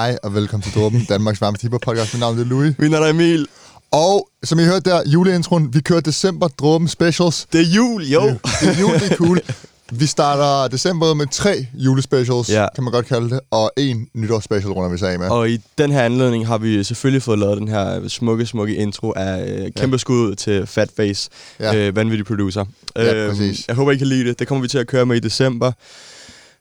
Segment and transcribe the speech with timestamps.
[0.00, 2.14] Hej og velkommen til Dråben, Danmarks varmeste hiphop podcast.
[2.14, 2.74] Mit navn er Louis.
[2.78, 3.46] Min er Emil.
[3.90, 7.46] Og som I hørte der, juleintroen, vi kører december Dråben specials.
[7.52, 8.22] Det er jul, jo.
[8.26, 9.40] Det, det er jul, det er cool.
[9.92, 12.66] Vi starter december med tre julespecials, Ja.
[12.74, 15.28] kan man godt kalde det, og en nytårsspecial runder vi sig af med.
[15.28, 19.12] Og i den her anledning har vi selvfølgelig fået lavet den her smukke, smukke intro
[19.16, 21.30] af øh, kæmpe skud ud til Fatface,
[21.60, 21.72] Ja.
[21.72, 21.88] ja.
[21.88, 22.64] øh, vanvittig producer.
[22.96, 23.64] Ja, præcis.
[23.68, 24.38] Jeg håber, I kan lide det.
[24.38, 25.72] Det kommer vi til at køre med i december.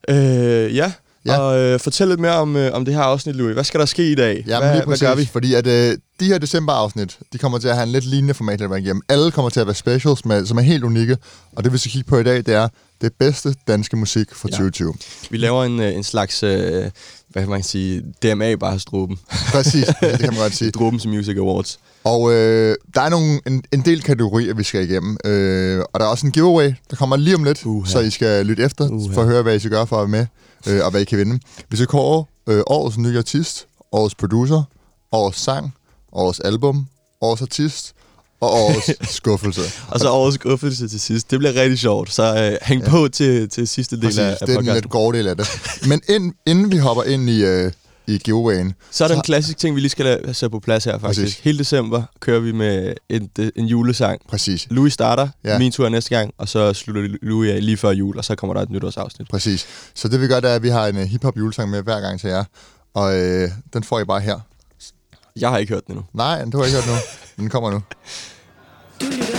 [0.10, 0.92] Øh, ja.
[1.26, 1.38] Ja.
[1.38, 3.54] og øh, fortæl lidt mere om, øh, om det her afsnit, Louis.
[3.54, 4.44] Hvad skal der ske i dag?
[4.48, 5.26] Ja, hvad, lige hvad gør vi?
[5.26, 8.62] Fordi at øh, de her december-afsnit, de kommer til at have en lidt lignende format
[8.62, 9.02] at være igennem.
[9.10, 11.18] Alle kommer til at være specials, med, som er helt unikke.
[11.56, 12.68] Og det vi skal kigge på i dag, det er
[13.02, 14.58] det bedste danske musik fra Ja.
[14.58, 14.94] 2020.
[15.30, 16.84] Vi laver en, øh, en slags, øh,
[17.30, 19.18] hvad kan man sige, DMA bare struben.
[19.52, 20.72] Præcis, det kan man godt sige.
[20.72, 21.80] Drubens Music Awards.
[22.04, 25.18] Og øh, der er nogle, en, en del kategorier, vi skal igennem.
[25.26, 27.90] Øh, og der er også en giveaway, der kommer lige om lidt, Uha.
[27.90, 29.14] så I skal lytte efter, Uha.
[29.14, 30.26] for at høre, hvad I skal gøre for at være med,
[30.68, 31.40] øh, og hvad I kan vinde.
[31.70, 34.64] Vi skal kåre øh, årets nye artist, årets producer,
[35.12, 35.74] årets sang,
[36.12, 36.86] årets album,
[37.22, 37.94] årets artist
[38.42, 39.62] og årets skuffelse.
[39.88, 41.32] Og så årets skuffelse til sidst.
[41.32, 42.90] Det bliver rigtig sjovt, så øh, hæng Ja.
[42.90, 45.38] på til, til sidste del Præcis, af, af det er den lidt grove del af
[45.38, 45.48] det.
[45.88, 47.72] Men ind, inden vi hopper ind i, øh,
[48.10, 50.84] i giveawayen, Så er der Så- en klassisk ting, vi lige skal sætte på plads
[50.86, 51.22] her faktisk.
[51.22, 51.40] Præcis.
[51.40, 54.22] Hele december kører vi med en, en julesang.
[54.30, 55.58] præcis, Louis starter, Ja.
[55.60, 58.36] min tur er næste gang, og så slutter Louis af lige før jul, og så
[58.36, 59.30] kommer der et nytårsafsnit.
[59.30, 59.66] præcis.
[59.96, 62.00] Så det vi gør, det er, at vi har en uh, hiphop julesang med hver
[62.02, 62.44] gang til jer,
[62.94, 64.40] og øh, den får I bare her.
[65.36, 66.06] Jeg har ikke hørt den endnu.
[66.14, 66.94] Nej, du har ikke hørt nu.
[67.38, 67.82] men Den kommer nu.
[69.02, 69.39] Du lytter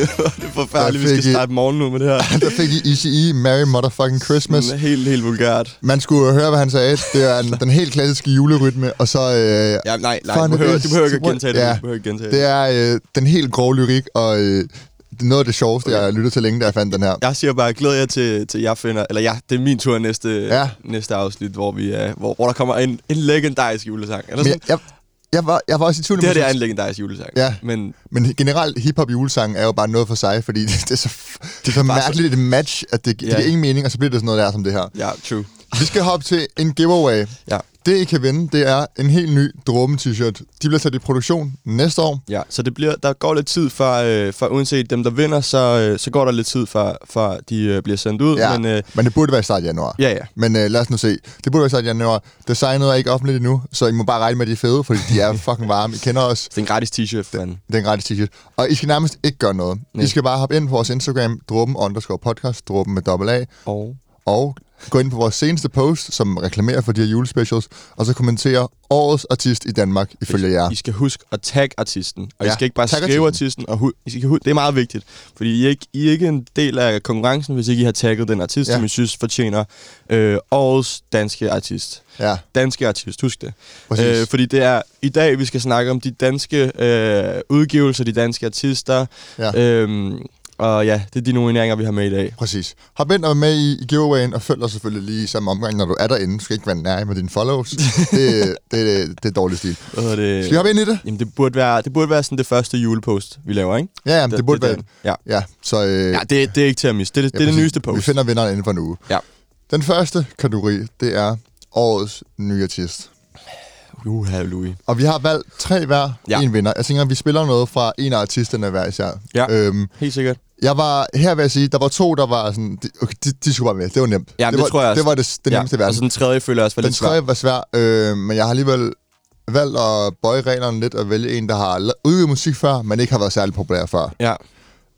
[0.16, 2.18] det, er det forfærdeligt, vi skal I- starte morgen nu med det her.
[2.40, 4.64] Der fik I ECE, Merry Motherfucking Christmas.
[4.64, 5.76] Sådan Helt, helt vulgært.
[5.80, 6.96] Man skulle høre, hvad han sagde.
[7.12, 9.18] Det er en, den helt klassiske julerytme, og så...
[9.20, 11.58] Øh, Ja, nej, nej, du behøver, du behøver ikke at gentage det.
[11.58, 11.70] Ja.
[11.74, 14.64] Du behøver ikke gentage det er øh, den helt grove lyrik, og øh,
[15.10, 17.02] det er noget af det sjoveste, jeg har lyttet til længe, da jeg fandt den
[17.02, 17.14] her.
[17.22, 19.98] Jeg siger bare, glæder jer til, til jeg finder, eller ja, det er min tur
[19.98, 20.68] næste, Ja.
[20.84, 24.24] næste afsnit, hvor, vi, er, hvor, hvor der kommer en, en legendarisk julesang.
[24.28, 24.60] Eller Men sådan.
[24.68, 24.78] jeg, jeg,
[25.32, 27.30] jeg, var, jeg var også i tvivl det her det er en legendarisk julesang.
[27.36, 27.54] Ja.
[27.62, 30.96] Men Men generelt, hiphop julesang er jo bare noget for sig, fordi det, det er
[30.96, 31.08] så,
[31.62, 33.34] det er så mærkeligt et match, at det, det Ja.
[33.34, 34.88] giver ingen mening, og så bliver det sådan noget der som det her.
[34.96, 35.44] ja, true.
[35.80, 37.26] Vi skal hoppe til en giveaway.
[37.50, 37.58] Ja.
[37.88, 40.40] Det, I kan vinde, det er en helt ny Dråben-t-shirt.
[40.62, 42.20] De bliver sat i produktion næste år.
[42.28, 45.40] Ja, så det bliver, der går lidt tid for, øh, for uanset dem, der vinder,
[45.40, 45.58] så,
[45.92, 48.36] øh, så går der lidt tid for, for de øh, bliver sendt ud.
[48.36, 49.94] Ja, Men øh, men det burde være i start januar.
[49.98, 50.18] ja, ja.
[50.34, 51.08] Men øh, lad os nu se.
[51.44, 52.22] Det burde være i start januar.
[52.48, 54.84] Designet er ikke offentligt endnu, så I må bare regne med, at de er fede,
[54.84, 55.94] fordi de er fucking varme.
[55.94, 56.48] I kender os.
[56.48, 57.58] Det er en gratis t-shirt, fanden.
[57.66, 58.52] Det er en gratis t-shirt.
[58.56, 59.78] Og I skal nærmest ikke gøre noget.
[59.94, 60.04] Nej.
[60.04, 63.44] I skal bare hoppe ind på vores Instagram, dråben underscore podcast, dråben med dobbelt A,
[63.64, 63.96] Og
[64.28, 64.56] og
[64.90, 68.68] gå ind på vores seneste post, som reklamerer for de her julespecials, og så kommentere
[68.90, 70.70] årets artist i Danmark, ifølge jer.
[70.70, 72.30] I skal huske at tagge artisten.
[72.38, 73.64] Og Ja, I skal ikke bare tag skrive artisten.
[73.68, 73.86] artisten.
[73.86, 75.04] og I skal, det er meget vigtigt.
[75.36, 77.92] Fordi I er, ikke, I er ikke en del af konkurrencen, hvis ikke I har
[77.92, 78.74] tagget den artist, Ja.
[78.74, 79.64] som I synes fortjener
[80.10, 82.02] øh, årets danske artist.
[82.20, 83.52] Ja, Danske artist, husk det.
[83.88, 84.04] præcis.
[84.06, 88.12] Øh, fordi det er i dag, vi skal snakke om de danske øh, udgivelser, de
[88.12, 89.06] danske artister.
[89.38, 89.60] Ja.
[89.60, 90.18] Øhm,
[90.58, 92.34] og ja, det er de nomineringer, vi har med i dag.
[92.38, 92.74] Præcis.
[92.94, 95.76] Hop ind og med i, i giveawayen, og følg os selvfølgelig lige i samme omgang,
[95.76, 96.38] når du er derinde.
[96.38, 97.70] Du skal ikke være nær med dine follows.
[97.70, 97.78] det,
[98.10, 99.76] det, det, det er dårlig stil.
[99.92, 100.44] Hvad hedder det?
[100.44, 100.98] Skal vi hoppe ind i det?
[101.04, 103.88] Jamen, det burde, være, det burde være sådan det første julepost, vi laver, ikke?
[104.06, 104.74] Ja, jamen, det, burde være...
[104.74, 104.82] den.
[105.04, 105.84] Ja, Ja, så...
[105.84, 107.12] Øh, ja det, det er ikke til at misse.
[107.14, 108.04] Det, er det, det er det nyeste Vi post.
[108.04, 108.96] finder vinderen inden for en uge.
[109.10, 109.18] Ja.
[109.70, 111.36] Den første kategori, det er
[111.72, 113.10] årets nye artist.
[114.06, 114.74] Uha, Louis.
[114.86, 116.40] Og vi har valgt tre hver, Ja.
[116.40, 116.72] en vinder.
[116.76, 119.10] Jeg tænker, at vi spiller noget fra en af artisterne hver især.
[119.34, 119.46] Ja.
[119.50, 120.36] Øhm, Helt sikkert.
[120.62, 123.32] Jeg var, her vil jeg sige, der var to, der var sådan, de, okay, de,
[123.44, 123.88] de skulle bare med.
[123.88, 124.28] Det var nemt.
[124.38, 125.00] Ja, det var, tror jeg også.
[125.02, 125.88] Det var det, det nemmeste i ja, verden.
[125.90, 127.08] og så den tredje føler jeg også var Den lidt svær.
[127.08, 128.92] tredje var svær, øh, men jeg har alligevel
[129.50, 133.12] valgt at bøje reglerne lidt og vælge en, der har udgivet musik før, men ikke
[133.12, 134.14] har været særlig populær før.
[134.20, 134.34] Ja,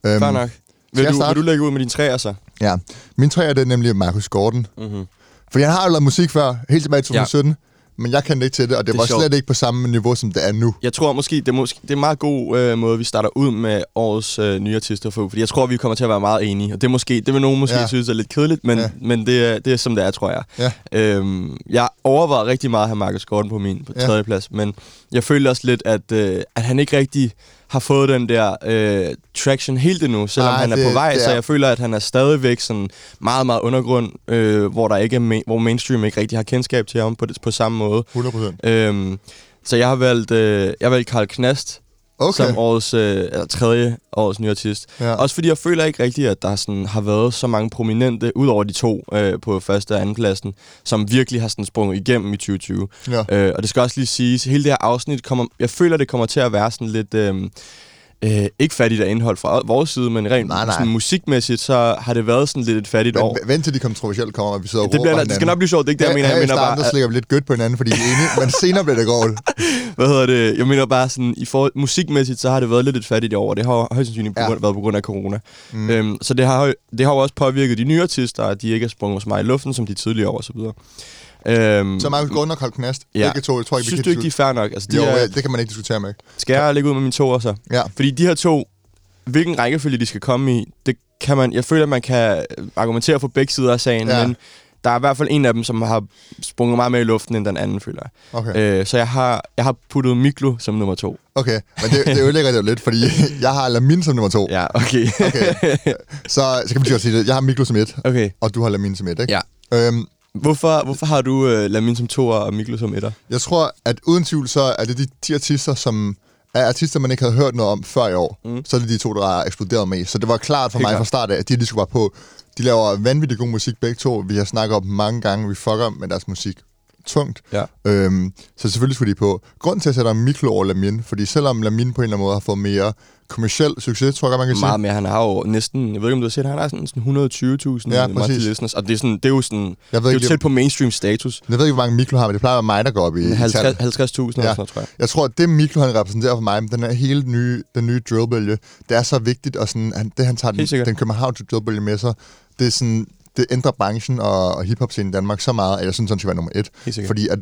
[0.07, 0.51] Øhm, fair nok.
[0.93, 2.35] Vil jeg du, vil du lægge ud med dine træer så?
[2.61, 2.77] Ja.
[3.17, 4.67] Min tre er det nemlig Marcus Gordon.
[4.79, 5.07] Mm-hmm.
[5.53, 7.57] For han har jo lavet musik før, helt tilbage i 2017,
[8.01, 9.23] men jeg kendte ikke til det, og det, Det var sjovt.
[9.23, 10.75] slet ikke på samme niveau, som det er nu.
[10.83, 13.29] Jeg tror måske, det er, måske, det er en meget god øh, måde, vi starter
[13.37, 16.21] ud med årets øh, nye artister for, fordi jeg tror, vi kommer til at være
[16.21, 16.75] meget enige.
[16.75, 17.81] Og det, måske, det vil nogen måske Ja.
[17.81, 17.87] ja.
[17.87, 18.85] synes er lidt kedeligt, men, Ja.
[18.85, 18.91] ja.
[19.01, 20.43] men det, er, det er som det er, tror jeg.
[20.59, 20.73] Ja.
[20.93, 24.07] Øhm, jeg overvejede rigtig meget at have Marcus Gordon på min på Ja.
[24.07, 24.75] tredje plads, men
[25.13, 27.33] jeg følte også lidt, at, øh, at han ikke rigtig
[27.71, 31.13] har fået den der øh, traction helt endnu, selvom Nej, han er det- på vej,
[31.13, 32.89] det så er- jeg føler, at han er stadigvæk sådan
[33.21, 37.01] meget, meget undergrund, øh, hvor der ikke er hvor mainstream ikke rigtig har kendskab til
[37.01, 38.05] ham på, det, på samme måde.
[38.15, 38.57] 100%.
[38.65, 39.19] Øhm,
[39.65, 41.81] så jeg har valgt, øh, jeg har valgt Karl Knast
[42.21, 42.47] Okay.
[42.47, 44.87] som årets, øh, eller tredje årets nye artist.
[45.01, 45.15] Ja.
[45.15, 48.49] Også fordi jeg føler ikke rigtigt, at der sådan har været så mange prominente, ud
[48.49, 52.33] over de to øh, på første og anden pladsen, som virkelig har sådan sprunget igennem
[52.33, 52.89] i 2020.
[53.11, 53.25] Ja.
[53.29, 56.09] Øh, og det skal også lige siges, hele det her afsnit kommer, jeg føler, det
[56.09, 57.15] kommer til at være sådan lidt...
[57.15, 57.35] Øh,
[58.25, 60.75] Øh, ikke fattigt af indhold fra vores side, men rent Nej, nej.
[60.75, 63.37] Sådan musikmæssigt, så har det været sådan lidt et fattigt år.
[63.41, 65.35] Men vent til de kontroversielle kommer, og vi sidder og Det, bliver, det hinanden.
[65.35, 66.29] skal nok blive sjovt, det er ikke det, jeg mener.
[66.29, 68.05] Her, Jeg mener starten, bare, der slikker vi lidt gødt på hinanden, fordi vi er
[68.15, 69.39] enige, men senere bliver det grovt.
[69.97, 70.59] hvad hedder det?
[70.59, 73.55] Jeg mener bare sådan, i forhold, musikmæssigt, så har det været lidt et fattigt år.
[73.55, 74.47] Det har højst sandsynligt på Ja.
[74.47, 75.39] grund, været på grund af corona.
[75.73, 75.91] Mm.
[75.91, 78.85] Øhm, så det har, det har jo også påvirket de nye artister, at de ikke
[78.85, 80.73] er sprunget så meget i luften, som de tidligere år og så videre.
[81.47, 83.27] Øhm, Så Markus Gordon og Carl Knast, Ja.
[83.35, 84.73] begge to, jeg tror ikke, synes du ikke, de er fair nok?
[84.73, 86.15] Altså, de Jo, er, det kan man ikke diskutere med.
[86.37, 87.55] skal jeg lægge ud med mine to så?
[87.73, 87.83] Ja.
[87.97, 88.65] Fordi de her to,
[89.25, 92.45] hvilken rækkefølge de skal komme i, det kan man, jeg føler, at man kan
[92.77, 94.19] argumentere for begge sider af sagen, Ja.
[94.21, 94.27] ja.
[94.27, 94.37] men
[94.85, 96.05] der er i hvert fald en af dem, som har
[96.43, 98.11] sprunget meget mere i luften end den anden, føler jeg.
[98.41, 98.81] Okay.
[98.81, 101.19] Øh, så jeg har, jeg har puttet Miklo som nummer to.
[101.35, 103.01] Okay, men det, det ødelægger det jo lidt, fordi
[103.41, 104.47] jeg har Lamin som nummer to.
[104.51, 105.07] Ja, okay.
[105.21, 105.55] Okay.
[106.29, 107.27] Så, så kan vi lige godt sige det.
[107.27, 108.31] Jeg har Miklo som et, okay.
[108.41, 109.33] og du har Lamin som et, ikke?
[109.33, 109.41] Ja.
[109.73, 113.11] Øhm, Hvorfor, hvorfor har du øh, Lamin som toer og Miklo som etter?
[113.31, 116.17] jeg tror, at uden tvivl, så er det de, de artister, som
[116.55, 118.41] er artister, man ikke havde hørt noget om før i år.
[118.45, 118.65] Mm.
[118.65, 120.05] Så er det de to, der er eksploderet med.
[120.05, 120.99] Så det var klart for Helt mig klart.
[120.99, 122.15] fra start af, at de, de skulle være på.
[122.59, 124.25] De laver vanvittig god musik begge to.
[124.29, 125.49] Vi har snakket om mange gange.
[125.49, 126.59] Vi fucker med deres musik
[127.07, 127.41] tungt.
[127.53, 127.65] Ja.
[127.85, 129.43] Øhm, så selvfølgelig skulle de på.
[129.59, 132.25] Grunden til, at jeg sætter Miklo over Lamin, fordi selvom Lamin på en eller anden
[132.25, 132.93] måde har fået mere
[133.29, 134.61] kommersiel succes, tror jeg man kan sige.
[134.67, 134.93] Meget mere.
[134.93, 137.03] Han har jo næsten, jeg ved ikke om du har set, han har sådan, sådan
[137.03, 138.75] 120.000 Ja, listeners.
[138.75, 140.49] Og det er, sådan, det er jo sådan, Jeg det ved er jo tæt på
[140.49, 141.43] mainstream status.
[141.49, 143.07] jeg ved ikke, hvor mange Miklo har, men det plejer at være mig, der går
[143.07, 143.79] op i, i 50 tallet.
[144.01, 144.87] 50.000 eller sådan tror jeg.
[144.99, 148.01] Jeg tror, at det Miklo han repræsenterer for mig, den her hele nye, den nye
[148.11, 148.59] drillbølge,
[148.89, 151.99] det er så vigtigt, og sådan, han, det han tager den, den københavnske drillbølge med
[151.99, 152.15] sig,
[152.59, 155.95] det er sådan, det ændrer branchen og, og hiphop-scenen i Danmark så meget, at jeg
[155.95, 156.71] synes, han skal være nummer et.
[157.07, 157.39] Fordi at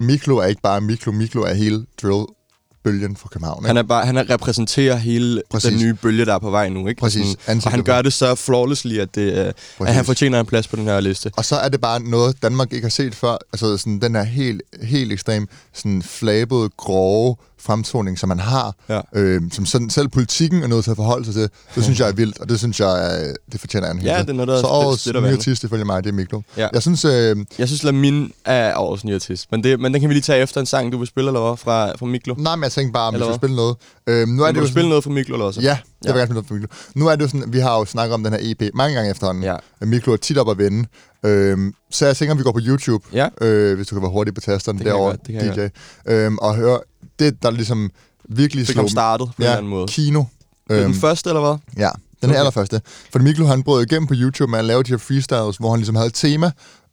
[0.00, 3.64] Miklo er ikke bare Miklo, Miklo er hele drillbølgen fra København.
[3.64, 3.78] Han Ikke?
[3.78, 5.64] er bare, han er repræsenterer hele Præcis.
[5.64, 5.78] Præcis.
[5.80, 7.00] den nye bølge, der er på vej nu, ikke?
[7.00, 7.26] Præcis.
[7.46, 10.68] Sådan, og han gør det så flawlessly, at, det, øh, at han fortjener en plads
[10.68, 11.30] på den her liste.
[11.36, 13.36] Og så er det bare noget, Danmark ikke har set før.
[13.52, 18.74] Altså sådan den her helt, helt ekstrem, sådan flabede, grove fremtoning, som man har.
[18.88, 19.00] Ja.
[19.14, 21.48] Øh, som sådan, selv politikken er nødt til at forholde sig til.
[21.74, 24.26] Det synes jeg er vildt, og det synes jeg, er, det fortjener en Ja, hyldest.
[24.26, 26.40] det er noget, der Så årets at nye artist, ifølge mig, det er Miklo.
[26.56, 26.68] Ja.
[26.72, 29.46] Jeg synes, øh, Jeg synes, Lamin er årets nye artist.
[29.50, 31.48] Men, det, men den kan vi lige tage efter en sang, du vil spille, eller
[31.48, 31.56] hvad?
[31.56, 32.34] Fra, fra Miklo.
[32.38, 33.76] nej, men jeg tænkte bare, om vi skulle spille noget.
[34.06, 35.60] Øh, nu er Vil det jo du spille noget fra Miklo, eller også?
[35.60, 36.08] Ja, vil Ja.
[36.08, 36.68] jeg gerne spille noget for Miklo.
[36.94, 39.10] Nu er det jo sådan, vi har jo snakket om den her EP mange gange
[39.10, 39.44] efterhånden.
[39.44, 39.56] Ja.
[39.80, 40.88] Miklo er tit op at vende.
[41.24, 43.28] Øhm, så jeg tænker, om vi går på YouTube, Ja.
[43.40, 45.68] øh, hvis du kan være hurtig på tasterne derovre, DJ.
[46.06, 46.78] Øhm, og høre
[47.18, 47.90] det, der ligesom
[48.28, 49.86] virkelig Fik slog ham startet på en ja, anden måde.
[49.86, 50.24] kino.
[50.70, 50.82] Øhm.
[50.84, 51.58] Den første, eller hvad?
[51.84, 51.90] ja,
[52.22, 52.38] den Okay.
[52.38, 52.80] allerførste.
[53.12, 55.78] For Miklo, han brød igennem på YouTube med at lave de her freestyles, hvor han
[55.78, 56.50] ligesom havde et tema,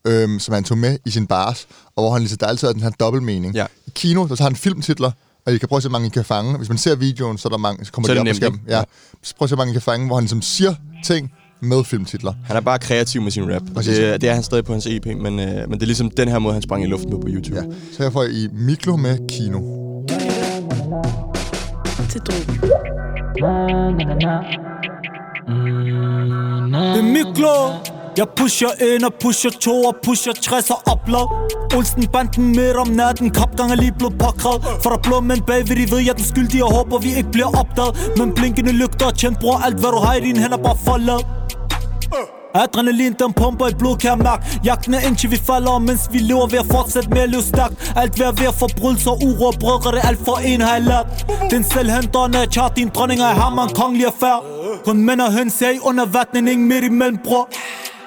[0.08, 2.72] øhm, som han tog med i sin bars, og hvor han ligesom, der altid er
[2.72, 3.56] den her dobbeltmening.
[3.56, 3.66] Ja.
[3.88, 5.12] I kino, der tager han filmtitler,
[5.46, 6.58] og I kan prøve at se, hvor mange I kan fange.
[6.58, 8.34] Hvis man ser videoen, så, er der mange, så kommer Så er de det op
[8.34, 8.62] på skærmen.
[8.68, 8.84] Ja.
[9.24, 10.74] Så prøv at se, hvor mange I kan fange, hvor han ligesom siger
[11.06, 12.34] ting med filmtitler.
[12.46, 13.62] Han er bare kreativ med sin rap.
[13.76, 13.98] Præcis.
[13.98, 16.28] det, det er han stadig på hans EP, men, øh, men det er ligesom den
[16.28, 17.56] her måde, han sprang i luften på på YouTube.
[17.56, 17.64] Ja.
[17.98, 19.87] Så her får I Miklo med kino.
[22.10, 22.60] Til drogen.
[26.94, 27.54] Det er Miklo
[28.18, 31.28] Jeg pusher en og pusher to og pusher 60 og upload
[31.76, 33.30] Olsen banden midt om natten.
[33.30, 34.62] Kapgang er lige blevet påkrævet.
[34.82, 37.32] For der er blå mænd bagved de ved jeg den skyldige Og håber vi ikke
[37.32, 37.94] bliver opdaget.
[38.18, 41.22] Men blinkende lygter og tjent bror Alt hvad du har i dine hænder bare forlad
[42.64, 44.28] Adrenalin den pumper i blod kan
[44.64, 47.94] Jagten er indtil vi falder mens vi lever ved at fortsætte med at leve stærkt.
[47.96, 51.08] Alt ved at være forbrydelser, uro og brødre Det alt for en har jeg lært.
[51.52, 54.44] Den selvhenterne jeg tager din dronning og jeg har mig en kongelig affær
[54.86, 57.50] Kun mænd og høns er i undervatning, ingen midt imellem bror.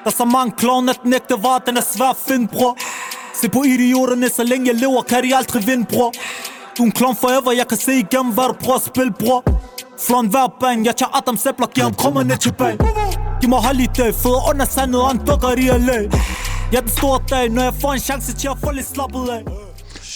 [0.04, 2.76] Der er så mange klovn at den ægte var, den er svær at finde bror.
[3.35, 6.12] Se på idioterne, så længe jeg lever kan de aldrig vinde bror.
[6.78, 9.45] Du er en klovn forever, jeg kan se igennem hvad du prøver at spille bror.
[10.07, 12.78] Flon hver bang, jeg tager Adam Sæbler, giver ham krummerne tilbage
[13.40, 15.92] Giv mig hold i dag, fødder under sandet og en dukker i LA
[16.73, 19.28] Jeg er den store dag, når jeg får en chance til at få lidt slappet
[19.28, 19.44] af.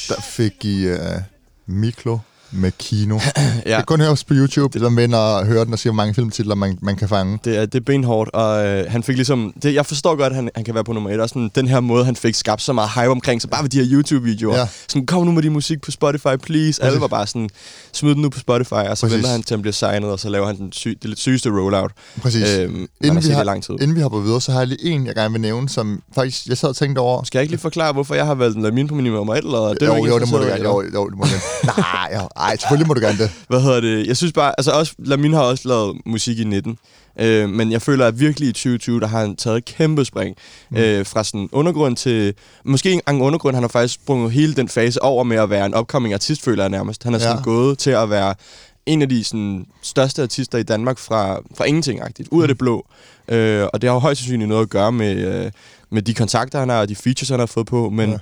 [0.09, 1.23] Der fik I øh, uh,
[1.67, 2.19] Miklo
[2.55, 3.19] med kino.
[3.37, 3.41] ja.
[3.41, 5.95] Det kan kun høres på YouTube, det er med og høre den og se, hvor
[5.95, 7.39] mange filmtitler man, man kan fange.
[7.45, 9.53] Det er, det er benhårdt, og øh, han fik ligesom...
[9.63, 11.21] Det, jeg forstår godt, at han, han kan være på nummer et.
[11.21, 13.71] Og sådan, den her måde, han fik skabt så meget hype omkring, så bare ved
[13.71, 14.59] de her YouTube-videoer.
[14.59, 14.67] Ja.
[14.89, 16.83] Sådan, kom nu med din musik på Spotify, please.
[16.83, 17.51] Alle var bare sådan,
[17.93, 19.17] smid den nu på Spotify, og så Præcis.
[19.17, 21.51] Venter han til, han bliver signet, og så laver han den syg, det lidt sygeste
[21.51, 21.91] rollout.
[22.23, 22.49] Præcis.
[22.49, 23.75] Øhm, inden, vi har, lang tid.
[23.75, 26.47] inden vi hopper videre, så har jeg lige en, jeg gerne vil nævne, som faktisk,
[26.47, 27.23] jeg sad og tænkte over.
[27.23, 29.59] Skal jeg ikke lige forklare, hvorfor jeg har valgt Lamin på min nummer et, eller
[29.59, 30.65] er det, jo, jo, det må du gerne.
[30.65, 31.75] Jo, jo, det må du gerne.
[31.77, 33.31] Nej, jo, ej, selvfølgelig må du gerne det.
[33.49, 34.07] Hvad hedder det?
[34.07, 36.79] Jeg synes bare, altså også, Lamin har også lavet musik i 19.
[37.21, 40.37] Øh, men jeg føler, at virkelig i 2020, der har han taget et kæmpe spring.
[40.71, 40.77] Mm.
[40.77, 42.35] Øh, fra sådan undergrund til...
[42.65, 45.67] Måske ikke engang undergrund, han har faktisk sprunget hele den fase over med at være
[45.67, 47.05] en upcoming artist, føler jeg nærmest.
[47.05, 47.43] Han er sådan Ja.
[47.43, 48.35] gået til at være
[48.87, 52.87] en af de sådan, største artister i Danmark fra, fra ingenting-agtigt, ud af det blå.
[53.29, 55.51] Øh, og det har jo højst sandsynligt noget at gøre med, øh,
[55.91, 58.17] med de kontakter, han har, og de features, han har fået på, men ja.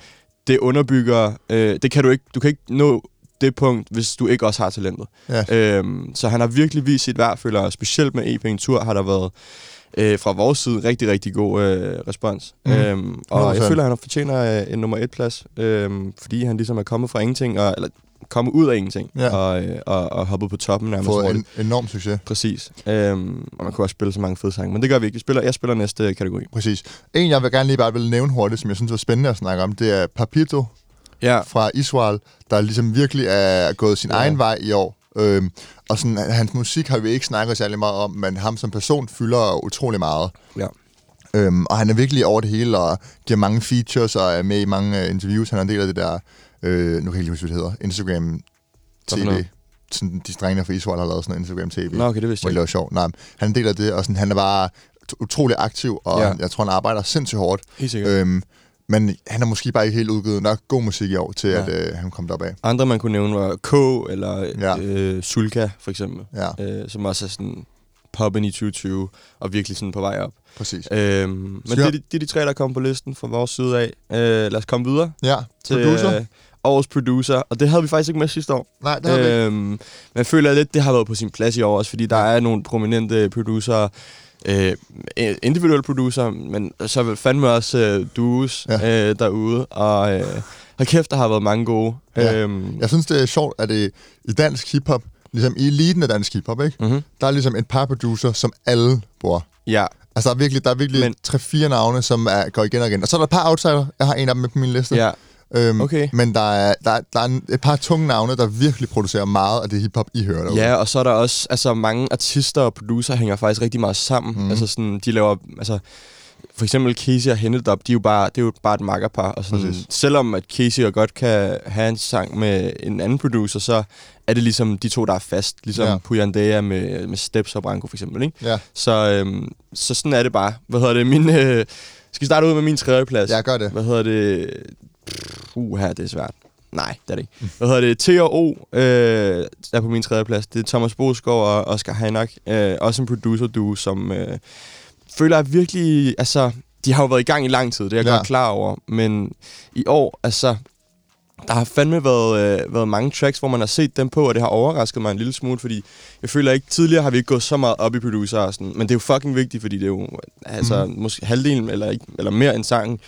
[0.46, 1.32] det underbygger...
[1.50, 2.24] Øh, det kan du ikke...
[2.34, 3.02] Du kan ikke nå
[3.46, 5.06] det punkt, hvis du ikke også har talentet.
[5.28, 5.44] Ja.
[5.56, 7.72] Øhm, så han har virkelig vist sit værd, føler jeg.
[7.72, 9.30] Specielt med EP en tur har der været
[9.96, 12.54] øh, fra vores side rigtig, rigtig god øh, respons.
[12.66, 12.72] Mm.
[12.72, 13.68] Øhm, og jeg 100%.
[13.68, 17.10] føler, at han fortjener øh, en nummer et plads, øhm, fordi han ligesom er kommet
[17.10, 17.88] fra ingenting, og, eller
[18.28, 19.36] kommet ud af ingenting, Ja.
[19.36, 21.06] og, øh, og, og hoppet på toppen nærmest.
[21.06, 22.18] Fået en enorm succes.
[22.26, 22.72] Præcis.
[22.86, 25.14] Øhm, og man kunne også spille så mange fede sange, men det gør vi ikke.
[25.14, 26.42] Vi spiller, jeg spiller næste kategori.
[26.52, 26.82] Præcis.
[27.14, 29.36] En, jeg vil gerne lige bare vil nævne hurtigt, som jeg synes var spændende at
[29.36, 30.64] snakke om, det er Papito
[31.22, 32.18] Ja, fra Israel,
[32.50, 34.16] der ligesom virkelig er gået sin Ja.
[34.16, 34.96] egen vej i år.
[35.16, 35.50] Øhm,
[35.88, 39.08] og sådan, hans musik har vi ikke snakket særlig meget om, men ham som person
[39.08, 40.30] fylder utrolig meget.
[40.58, 40.66] ja.
[41.34, 44.60] Øhm, og han er virkelig over det hele, og giver mange features, og er med
[44.60, 45.50] i mange øh, interviews.
[45.50, 46.18] Han er en del af det der,
[46.62, 48.40] øh, nu kan jeg ikke huske, hvad det hedder, Instagram
[49.08, 49.44] TV.
[49.92, 51.96] Sådan, de drengene fra Israel har lavet sådan noget Instagram TV.
[51.98, 52.92] Nå, okay, det vidste jeg det sjovt.
[52.92, 54.68] Nej, han er en del af det, og sådan, han er bare
[55.02, 56.32] ut- utrolig aktiv, og ja.
[56.38, 57.62] jeg tror, han arbejder sindssygt hårdt.
[57.78, 58.10] Helt sikkert.
[58.12, 58.42] Øhm,
[58.88, 61.62] men han har måske bare ikke helt udgivet nok god musik i år, til Ja.
[61.62, 62.54] at øh, han kom derop af.
[62.62, 63.72] Andre, man kunne nævne, var K
[64.12, 64.76] eller Ja.
[64.76, 64.78] ja.
[64.82, 66.24] øh, Sulka, for eksempel.
[66.34, 67.66] Ja, øh, som også er sådan
[68.12, 69.08] poppen i 2020,
[69.40, 70.32] og virkelig sådan på vej op.
[70.56, 70.88] præcis.
[70.90, 73.50] Øhm, men det, er de, det er de tre, der kommer på listen fra vores
[73.50, 73.84] side af.
[74.12, 76.16] Øh, lad os komme videre Ja, til producer?
[76.16, 76.24] Øh,
[76.64, 78.76] årets producer, og det havde vi faktisk ikke med sidste år.
[78.82, 79.44] Nej, det har vi ikke.
[79.44, 79.78] Øhm, men
[80.14, 82.40] jeg føler lidt, det har været på sin plads i år også, fordi der er
[82.40, 83.88] nogle prominente producer,
[84.46, 84.72] øh,
[85.42, 89.08] individuelle producer, men så fandme også øh, duos Ja.
[89.10, 90.26] øh, derude, og øh,
[90.78, 91.94] hold kæft, der har været mange gode.
[92.16, 92.34] Ja.
[92.34, 93.90] Øhm, Jeg synes, det er sjovt, at det
[94.24, 96.76] i dansk hiphop, ligesom i eliten af dansk hiphop, ikke?
[96.80, 97.02] mm-hmm.
[97.20, 99.40] der er ligesom et par producer, som alle bruger.
[99.66, 102.82] ja, Altså, der er virkelig, der er virkelig Men- tre-fire navne, som er, går igen
[102.82, 103.02] og igen.
[103.02, 103.86] Og så er der et par outsider.
[103.98, 104.94] Jeg har en af dem med på min liste.
[104.96, 105.10] ja,
[105.54, 106.08] Øhm, okay.
[106.12, 109.60] Men der er, der, er, der er et par tunge navne, der virkelig producerer meget
[109.62, 110.60] af det hiphop, I hører derude.
[110.62, 113.96] Ja, og så er der også altså mange artister og producer hænger faktisk rigtig meget
[113.96, 114.44] sammen.
[114.44, 114.50] Mm.
[114.50, 115.78] Altså sådan, de laver altså
[116.56, 119.30] for eksempel Casey og Hennedop, de er jo bare det er jo bare et makkerpar
[119.32, 119.86] og sådan, Præcis.
[119.88, 123.82] selvom at Casey og godt kan have en sang med en anden producer, så
[124.26, 125.90] er det ligesom de to der er fast, ligesom Ja.
[125.92, 125.98] ja.
[125.98, 128.36] Puyandea med med Steps og Branko for eksempel, ikke?
[128.42, 130.52] Ja, Så øhm, så sådan er det bare.
[130.68, 131.06] Hvad hedder det?
[131.06, 131.64] Min øh,
[132.12, 133.30] skal vi starte ud med min tredje plads?
[133.30, 133.70] jeg gør det.
[133.70, 134.50] Hvad hedder det?
[135.54, 136.34] Uh, her det er svært.
[136.72, 137.54] Nej, det er det ikke.
[137.58, 137.98] Hvad hedder det?
[137.98, 140.46] T og O øh, er på min tredje plads.
[140.46, 142.32] Det er Thomas Boskov og Oscar Heinak.
[142.48, 144.38] Øh, også en producer duo, som øh,
[145.16, 146.14] føler jeg virkelig...
[146.18, 146.50] Altså,
[146.84, 148.16] de har jo været i gang i lang tid, det er jeg Ja.
[148.16, 148.76] godt klar over.
[148.88, 149.32] Men
[149.76, 150.56] i år, altså...
[151.48, 154.34] Der har fandme været, øh, været mange tracks, hvor man har set dem på, og
[154.34, 155.84] det har overrasket mig en lille smule, fordi
[156.22, 158.72] jeg føler ikke, tidligere har vi ikke gået så meget op i producer og sådan,
[158.76, 160.08] men det er jo fucking vigtigt, fordi det er jo
[160.46, 160.94] altså, mm.
[160.96, 163.00] måske halvdelen eller, ikke, eller mere end sangen.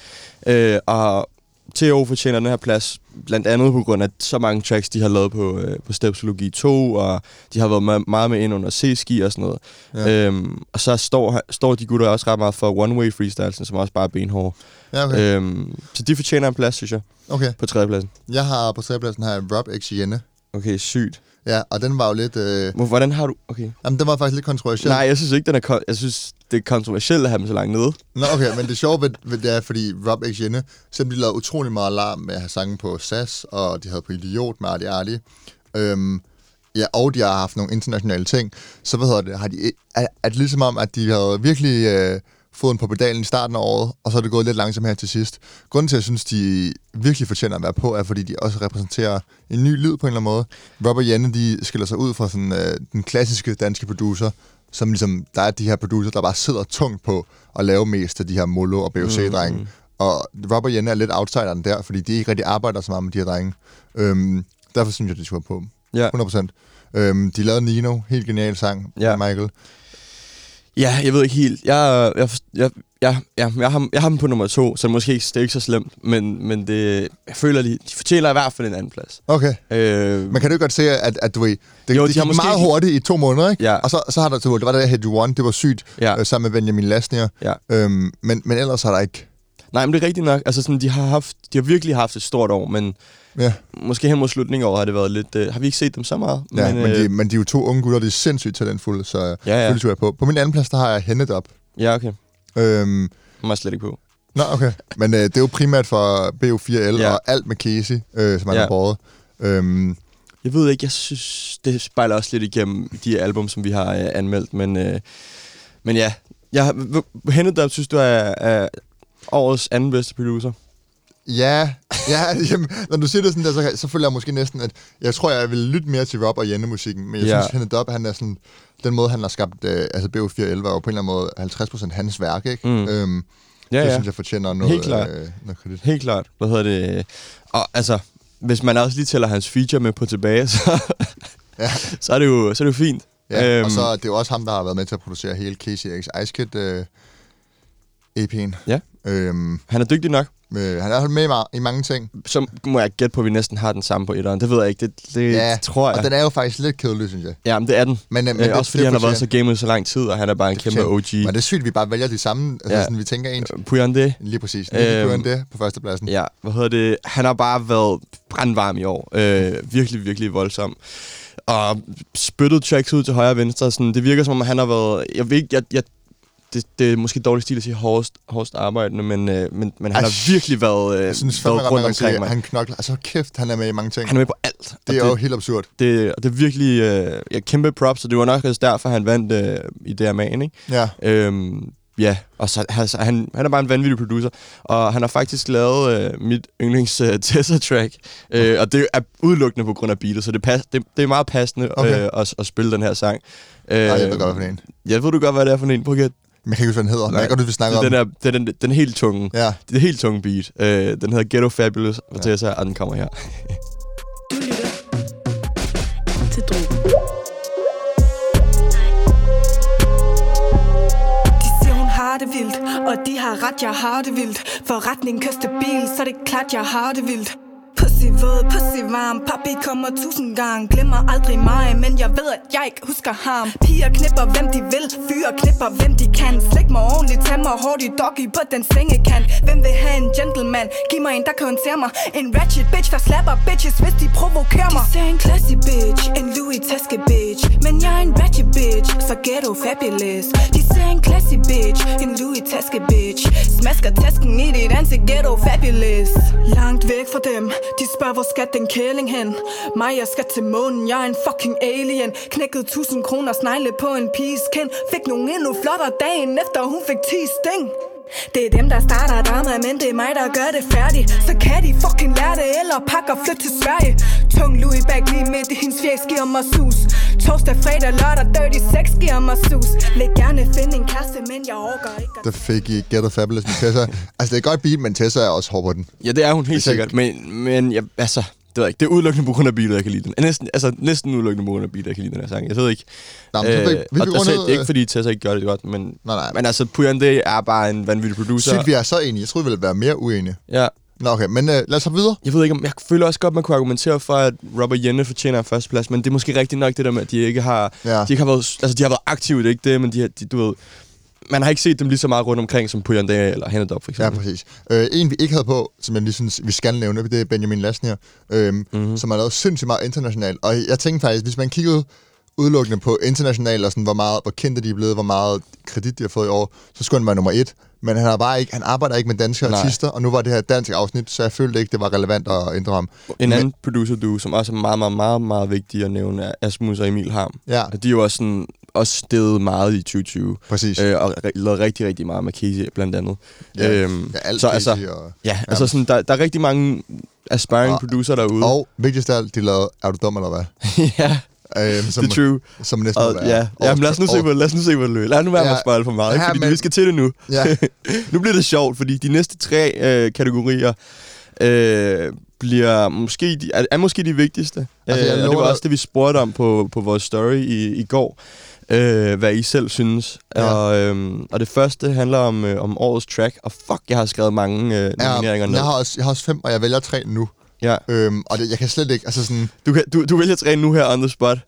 [0.46, 1.28] Øh, og
[1.74, 2.04] T.O.
[2.04, 5.32] fortjener den her plads, blandt andet på grund af så mange tracks, de har lavet
[5.32, 7.22] på, øh, på Stepsologi 2, og
[7.54, 9.58] de har været me- meget med ind under C-ski og sådan noget.
[9.94, 10.26] Ja.
[10.26, 13.92] Øhm, og så står, står de gutter også ret meget for one-way freestylesen, som også
[13.92, 14.56] bare er benhårde.
[14.92, 15.36] Ja, okay.
[15.36, 17.52] Øhm, så de fortjener en plads, synes jeg, okay.
[17.58, 18.10] på tredjepladsen.
[18.32, 20.20] Jeg har på tredjepladsen her Rob X Jenne.
[20.52, 21.20] Okay, sygt.
[21.46, 22.36] Ja, og den var jo lidt...
[22.36, 23.34] Øh, Hvor- Hvordan har du...
[23.48, 23.70] Okay.
[23.84, 24.88] jamen, den var faktisk lidt kontroversiel.
[24.90, 25.60] Nej, jeg synes ikke, den er...
[25.70, 27.92] kon- Jeg synes, det er kontroversielt at have dem så langt nede.
[28.14, 30.62] Nå, okay, men det sjove ved, ved det er, fordi Rob X Jenne,
[30.98, 34.12] de lavede utrolig meget larm med at have sange på SAS, og de havde på
[34.12, 35.20] Idiot med Artie Artie,
[35.76, 36.20] øhm,
[36.76, 39.56] ja, og de har haft nogle internationale ting, så hvad hedder det, har de,
[39.94, 42.20] er det ligesom om, at de havde virkelig øh,
[42.54, 44.94] foden på pedalen i starten af året, og så er det gået lidt langsomt her
[44.94, 45.38] til sidst.
[45.70, 48.58] Grunden til, at jeg synes, de virkelig fortjener at være på, er, fordi de også
[48.62, 49.20] repræsenterer
[49.50, 50.44] en ny lyd på en eller anden måde.
[50.86, 54.30] Rob og Janne, de skiller sig ud fra sådan, øh, den klassiske danske producer,
[54.72, 57.26] som ligesom, der er de her producer, der bare sidder tungt på
[57.58, 59.58] at lave mest af de her Molo og BOC-drenge.
[59.58, 59.66] Mm.
[59.98, 63.04] Og Rob og Janne er lidt outsideren der, fordi de ikke rigtig arbejder så meget
[63.04, 63.52] med de her drenge.
[63.94, 64.44] Øhm,
[64.74, 65.64] derfor synes jeg, de skulle være på.
[65.94, 66.10] Ja.
[66.14, 66.46] 100%.
[66.94, 69.16] Øhm, de lavede Nino, helt genial sang, Ja.
[69.16, 69.50] Michael.
[70.76, 71.60] Ja, jeg ved ikke helt.
[71.64, 72.70] Jeg, jeg, jeg,
[73.02, 75.40] Ja, ja jeg, har, jeg har dem på nummer to, så måske ikke, det er
[75.40, 78.74] ikke så slemt, men, men det, jeg føler, de, de fortjener i hvert fald en
[78.74, 79.20] anden plads.
[79.26, 79.54] Okay.
[79.70, 81.56] Øh, Men kan du ikke godt se, at, at du ved,
[81.88, 83.62] det, Jo, de det har gik måske meget hurtigt i to måneder, ikke?
[83.64, 83.74] Ja.
[83.74, 86.18] Og så, så har der, det var det der Head One, det var sygt, Ja.
[86.18, 87.28] øh, sammen med Benjamin Lasnier.
[87.42, 87.52] Ja.
[87.72, 89.26] Øhm, men, men ellers har der ikke...
[89.74, 90.42] nej, men det er rigtigt nok.
[90.46, 92.94] Altså, sådan, de, har haft, de har virkelig haft et stort år, men
[93.38, 95.34] Ja, måske hen mod slutningen af året har det været lidt...
[95.36, 96.42] Øh, har vi ikke set dem så meget?
[96.56, 98.56] ja men, men, øh, de, men de er jo to unge gutter, de er sindssygt
[98.56, 100.12] talentfulde, så Ja, ja, føles jeg på.
[100.18, 101.44] På min anden plads, der har jeg Hennet op.
[101.78, 102.12] Ja, okay.
[102.56, 103.08] Øhm,
[103.40, 103.98] Den var slet ikke på.
[104.34, 104.72] Nå, okay.
[104.96, 107.10] Men øh, det er jo primært for BO4L Ja.
[107.12, 108.60] og alt med Casey, øh, som han Ja.
[108.60, 108.96] har båret.
[109.40, 109.96] Øhm,
[110.44, 113.94] Jeg ved ikke, jeg synes, det spejler også lidt igennem de album, som vi har
[113.94, 115.00] øh, anmeldt, men, øh,
[115.82, 116.12] men ja.
[116.52, 116.74] Jeg,
[117.30, 118.68] Hennet der synes du er, er
[119.32, 120.52] årets anden bedste producer.
[121.26, 121.74] ja,
[122.08, 124.70] ja jamen, når du siger det sådan der, så, så føler jeg måske næsten, at
[125.00, 127.40] jeg tror, jeg vil lytte mere til Rob og Jenne-musikken, men jeg Ja.
[127.42, 128.36] synes, Hennet op, han er sådan,
[128.84, 131.30] den måde, han har skabt, øh, altså BO4L var jo på en eller anden måde
[131.90, 132.68] 50% hans værk, ikke?
[132.68, 132.88] Mm.
[132.88, 133.24] Øhm,
[133.72, 133.92] Ja, det ja.
[133.94, 135.08] synes jeg fortjener noget, Helt klart.
[135.10, 135.80] Øh, noget kredit.
[135.80, 136.26] Helt klart.
[136.38, 137.06] Hvad hedder det?
[137.52, 137.98] Og altså,
[138.40, 140.80] hvis man også lige tæller hans feature med på tilbage, så,
[141.58, 141.70] Ja.
[142.00, 143.02] så, er, det jo, så er det jo fint.
[143.30, 145.00] Ja, øhm, og så er det jo også ham, der har været med til at
[145.00, 146.84] producere hele Casey X Ice Kid øh,
[148.18, 148.52] EP'en.
[148.66, 148.80] Ja.
[149.06, 150.26] Øhm, Han er dygtig nok.
[150.56, 152.10] øh, han er med i, ma- i mange ting.
[152.26, 154.40] Så må jeg gætte på, at vi næsten har den samme på etteren.
[154.40, 154.86] Det ved jeg ikke.
[154.86, 155.98] Det, det Ja, tror jeg.
[155.98, 157.34] Og den er jo faktisk lidt kedelig, synes jeg.
[157.46, 158.00] Ja, men det er den.
[158.10, 159.86] Men, øh, men Øh, det, også fordi det han har været så gamet så lang
[159.86, 161.02] tid, og han er bare en kæmpe OG.
[161.12, 162.58] Men det er sygt, at vi bare vælger de samme.
[162.64, 162.82] Altså, Ja.
[162.82, 163.50] sådan, vi tænker ens.
[163.66, 164.14] Pujan det?
[164.20, 164.68] Lige præcis.
[164.72, 166.08] Øhm, Øhm, det på førstepladsen.
[166.08, 166.96] Ja, hvad hedder det?
[167.04, 169.08] Han har bare været brandvarm i år.
[169.14, 170.76] Øh, virkelig, virkelig voldsom.
[171.46, 171.80] Og
[172.14, 173.70] spyttet tracks ud til højre og venstre.
[173.72, 175.06] Sådan, det virker som om, han har været...
[175.14, 175.82] Jeg ved jeg, jeg,
[176.54, 179.92] det, det er måske dårlig stil at sige hårdest, hårdest arbejdende, men, øh, men, men
[179.92, 182.28] han Ej, har virkelig været, øh, Jeg synes været rundt sige, omkring at mig.
[182.28, 182.76] han knokler.
[182.76, 184.08] Altså kæft, han er med i mange ting.
[184.08, 184.74] Han er med på alt.
[184.86, 185.64] det er jo helt absurd.
[185.78, 188.88] det, og det er virkelig øh, ja, kæmpe props, og det var nok også derfor,
[188.88, 189.56] han vandt øh,
[189.86, 190.50] i DMA'en, ikke?
[190.70, 190.88] Ja.
[191.02, 191.68] Øhm,
[191.98, 194.28] ja, og så, altså, han, han er bare en vanvittig producer,
[194.64, 197.94] og han har faktisk lavet øh, mit yndlings øh, Tessa-track,
[198.30, 201.06] øh, og det er udelukkende på grund af beatet, så det, pas, det, det er
[201.06, 202.02] meget passende Okay.
[202.04, 203.20] øh, at, at spille den her sang.
[203.70, 204.60] Øh, Ej, jeg ved godt, hvad for en.
[204.88, 205.84] Jeg ved du godt, hvad det er for en.
[205.84, 206.12] Prøv at
[206.50, 207.06] jeg kan ikke huske, hvad den hedder.
[207.06, 207.20] Men Nej.
[207.20, 208.96] jeg kan godt, vi snakker om det, er den, der, det, er den, den helt
[208.96, 209.30] tunge.
[209.34, 209.52] Ja.
[209.68, 210.52] Det er helt tunge beat.
[210.60, 212.20] Øh, den hedder Ghetto Fabulous, og Ja.
[212.20, 213.08] Tessa, og den kommer her.
[214.30, 214.68] Du lytter
[216.32, 216.94] til Drogen.
[221.98, 222.56] Har det vildt,
[222.88, 224.38] og de har ret, jeg har det vildt.
[224.66, 227.36] Forretning kører stabil, så det er klart, jeg har det vildt.
[228.04, 232.42] Pussy våd, pussy varm, papi kommer tusind gange Glemmer aldrig mig, men jeg ved, at
[232.54, 233.46] jeg ikke husker ham.
[233.64, 236.34] Piger knipper, hvem de vil, fyre knipper, hvem de kan.
[236.50, 239.24] Slæk mig ordentligt, tag mig hurtigt, doggy på den sengekant.
[239.46, 240.66] Hvem vil have en gentleman?
[240.90, 241.90] Giv mig en, der kan håndtere mig.
[242.20, 244.84] En ratchet bitch, der slapper bitches, hvis de provokerer mig.
[244.86, 247.42] De ser en classy bitch, en Louis taske bitch.
[247.64, 250.26] Men jeg er en ratchet bitch, så ghetto fabulous.
[250.54, 253.22] De ser en classy bitch, en Louis taske bitch.
[253.58, 256.10] Smasker tasken i dit ansigt, ghetto fabulous.
[256.58, 257.44] Langt væk fra dem,
[257.78, 259.36] de spørger hvor skal den kæling hen?
[259.76, 262.10] Mig jeg skal til månen, jeg er en fucking alien.
[262.34, 264.70] Knækkede tusind kroner snegle på en piges kind.
[264.92, 267.70] Fik nogen endnu flottere dagen efter hun fik 10 sting
[268.34, 271.32] det er dem, der starter drama, men det er mig, der gør det færdigt Så
[271.44, 273.94] kan de fucking lære det, eller pakke og flytte til Sverige
[274.36, 276.76] Tung Louis bag lige midt i hendes fjes giver mig sus
[277.24, 281.56] Torsdag, fredag, lørdag, dirty sex giver mig sus Vil gerne finde en kæreste, men jeg
[281.64, 283.84] overgår ikke Der fik I Get a Fabulous med Tessa.
[284.18, 285.86] altså, det er godt beat, men Tessa er også hård på den.
[286.04, 287.10] Ja, det er hun helt sikkert, men,
[287.44, 288.22] men jeg, altså,
[288.54, 288.78] det ved jeg ikke.
[288.80, 290.14] Det er udelukkende på grund af beatet, jeg kan lide den.
[290.20, 292.48] Næsten, altså, næsten udelukkende på grund af beatet, jeg kan lide den her sang.
[292.48, 292.84] Jeg ved ikke.
[293.32, 295.34] Nå, men så fik, vi og rundet, det er ikke øh, fordi Tessa ikke gør
[295.34, 296.30] det godt, men, Nej, nej.
[296.34, 298.52] men altså, Pujan det er bare en vanvittig producer.
[298.54, 299.20] Sygt, vi er så enige.
[299.20, 300.36] Jeg troede, vi ville være mere uenige.
[300.52, 300.68] Ja,
[301.00, 302.16] Nå, okay, men øh, lad os hoppe videre.
[302.24, 305.04] jeg ved ikke, om jeg føler også godt, man kunne argumentere for, at Robert Jenne
[305.04, 307.42] fortjener en førsteplads, men det er måske rigtigt nok det der med, at de ikke
[307.42, 307.90] har, Ja.
[307.98, 310.00] de ikke har været, altså de har været aktive, det er ikke det, men de,
[310.00, 310.54] har, de, du ved,
[311.30, 313.68] man har ikke set dem lige så meget rundt omkring, som Pujan Day eller Hannah
[313.68, 314.22] Dog, for Ja, eksempel.
[314.24, 314.44] præcis.
[314.70, 317.24] Øh, en, vi ikke havde på, som jeg lige synes, vi skal nævne, det er
[317.24, 317.96] Benjamin Lasnier,
[318.30, 318.66] øhm, Mhm.
[318.72, 318.96] mm-hmm.
[318.96, 320.38] som har lavet sindssygt meget internationalt.
[320.42, 321.84] Og jeg tænkte faktisk, hvis man kiggede
[322.36, 325.98] udelukkende på internationalt, og sådan, hvor, meget, hvor kendte de er blevet, hvor meget kredit
[325.98, 327.54] de har fået i år, så skulle han være nummer et.
[327.82, 329.60] Men han, har bare ikke, han arbejder ikke med danske Nej.
[329.60, 332.28] artister, og nu var det her dansk afsnit, så jeg følte ikke, det var relevant
[332.28, 332.88] at ændre ham.
[333.08, 336.22] En Men- anden producer du, som også er meget, meget, meget, meget vigtig at nævne,
[336.24, 337.34] er Asmus og Emil Harm.
[337.48, 340.36] Ja, Og de er jo også, sådan, også steget meget i 2020.
[340.48, 340.78] præcis.
[340.78, 343.16] Øh, og lavet rigtig, rigtig meget med Casey, blandt andet.
[343.58, 346.40] ja, øhm, ja, alt så Casey altså, og, ja, altså sådan, der, der er rigtig
[346.40, 346.82] mange
[347.30, 348.44] aspiring Og- producer derude.
[348.44, 350.44] og vigtigst af alt, de lavede Er du dum eller hvad?
[350.98, 351.18] ja,
[351.58, 352.40] Øhm, som, det er true.
[352.62, 354.60] som næsten Og, være ja, ja men lad os nu se, hvor, lad os nu
[354.62, 355.08] se, hvor det løber.
[355.08, 355.56] Lad nu være med Ja.
[355.56, 356.14] at spoil for meget?
[356.18, 357.10] Ja, fordi men- vi skal til det nu.
[357.32, 357.56] Ja,
[358.12, 360.72] Nu bliver det sjovt, fordi de næste tre øh, kategorier
[361.40, 364.66] øh, bliver måske de, er, er måske de vigtigste.
[364.86, 367.34] Altså, jeg øh, og det var også det, vi spurgte om på, på vores story
[367.36, 368.18] i, i går.
[368.68, 370.18] Øh, hvad I selv synes.
[370.36, 370.44] Ja.
[370.44, 374.06] Og, øhm, og det første handler om, øh, om årets track, og fuck, jeg har
[374.06, 375.54] skrevet mange øh, nomineringer ned.
[375.54, 377.28] jeg, har også, jeg har også fem, og jeg vælger tre nu.
[377.62, 377.76] Ja.
[377.88, 379.50] Øhm, og det, jeg kan slet ikke, altså sådan...
[379.66, 381.38] Du, kan, du, du vælger tre nu her on the spot.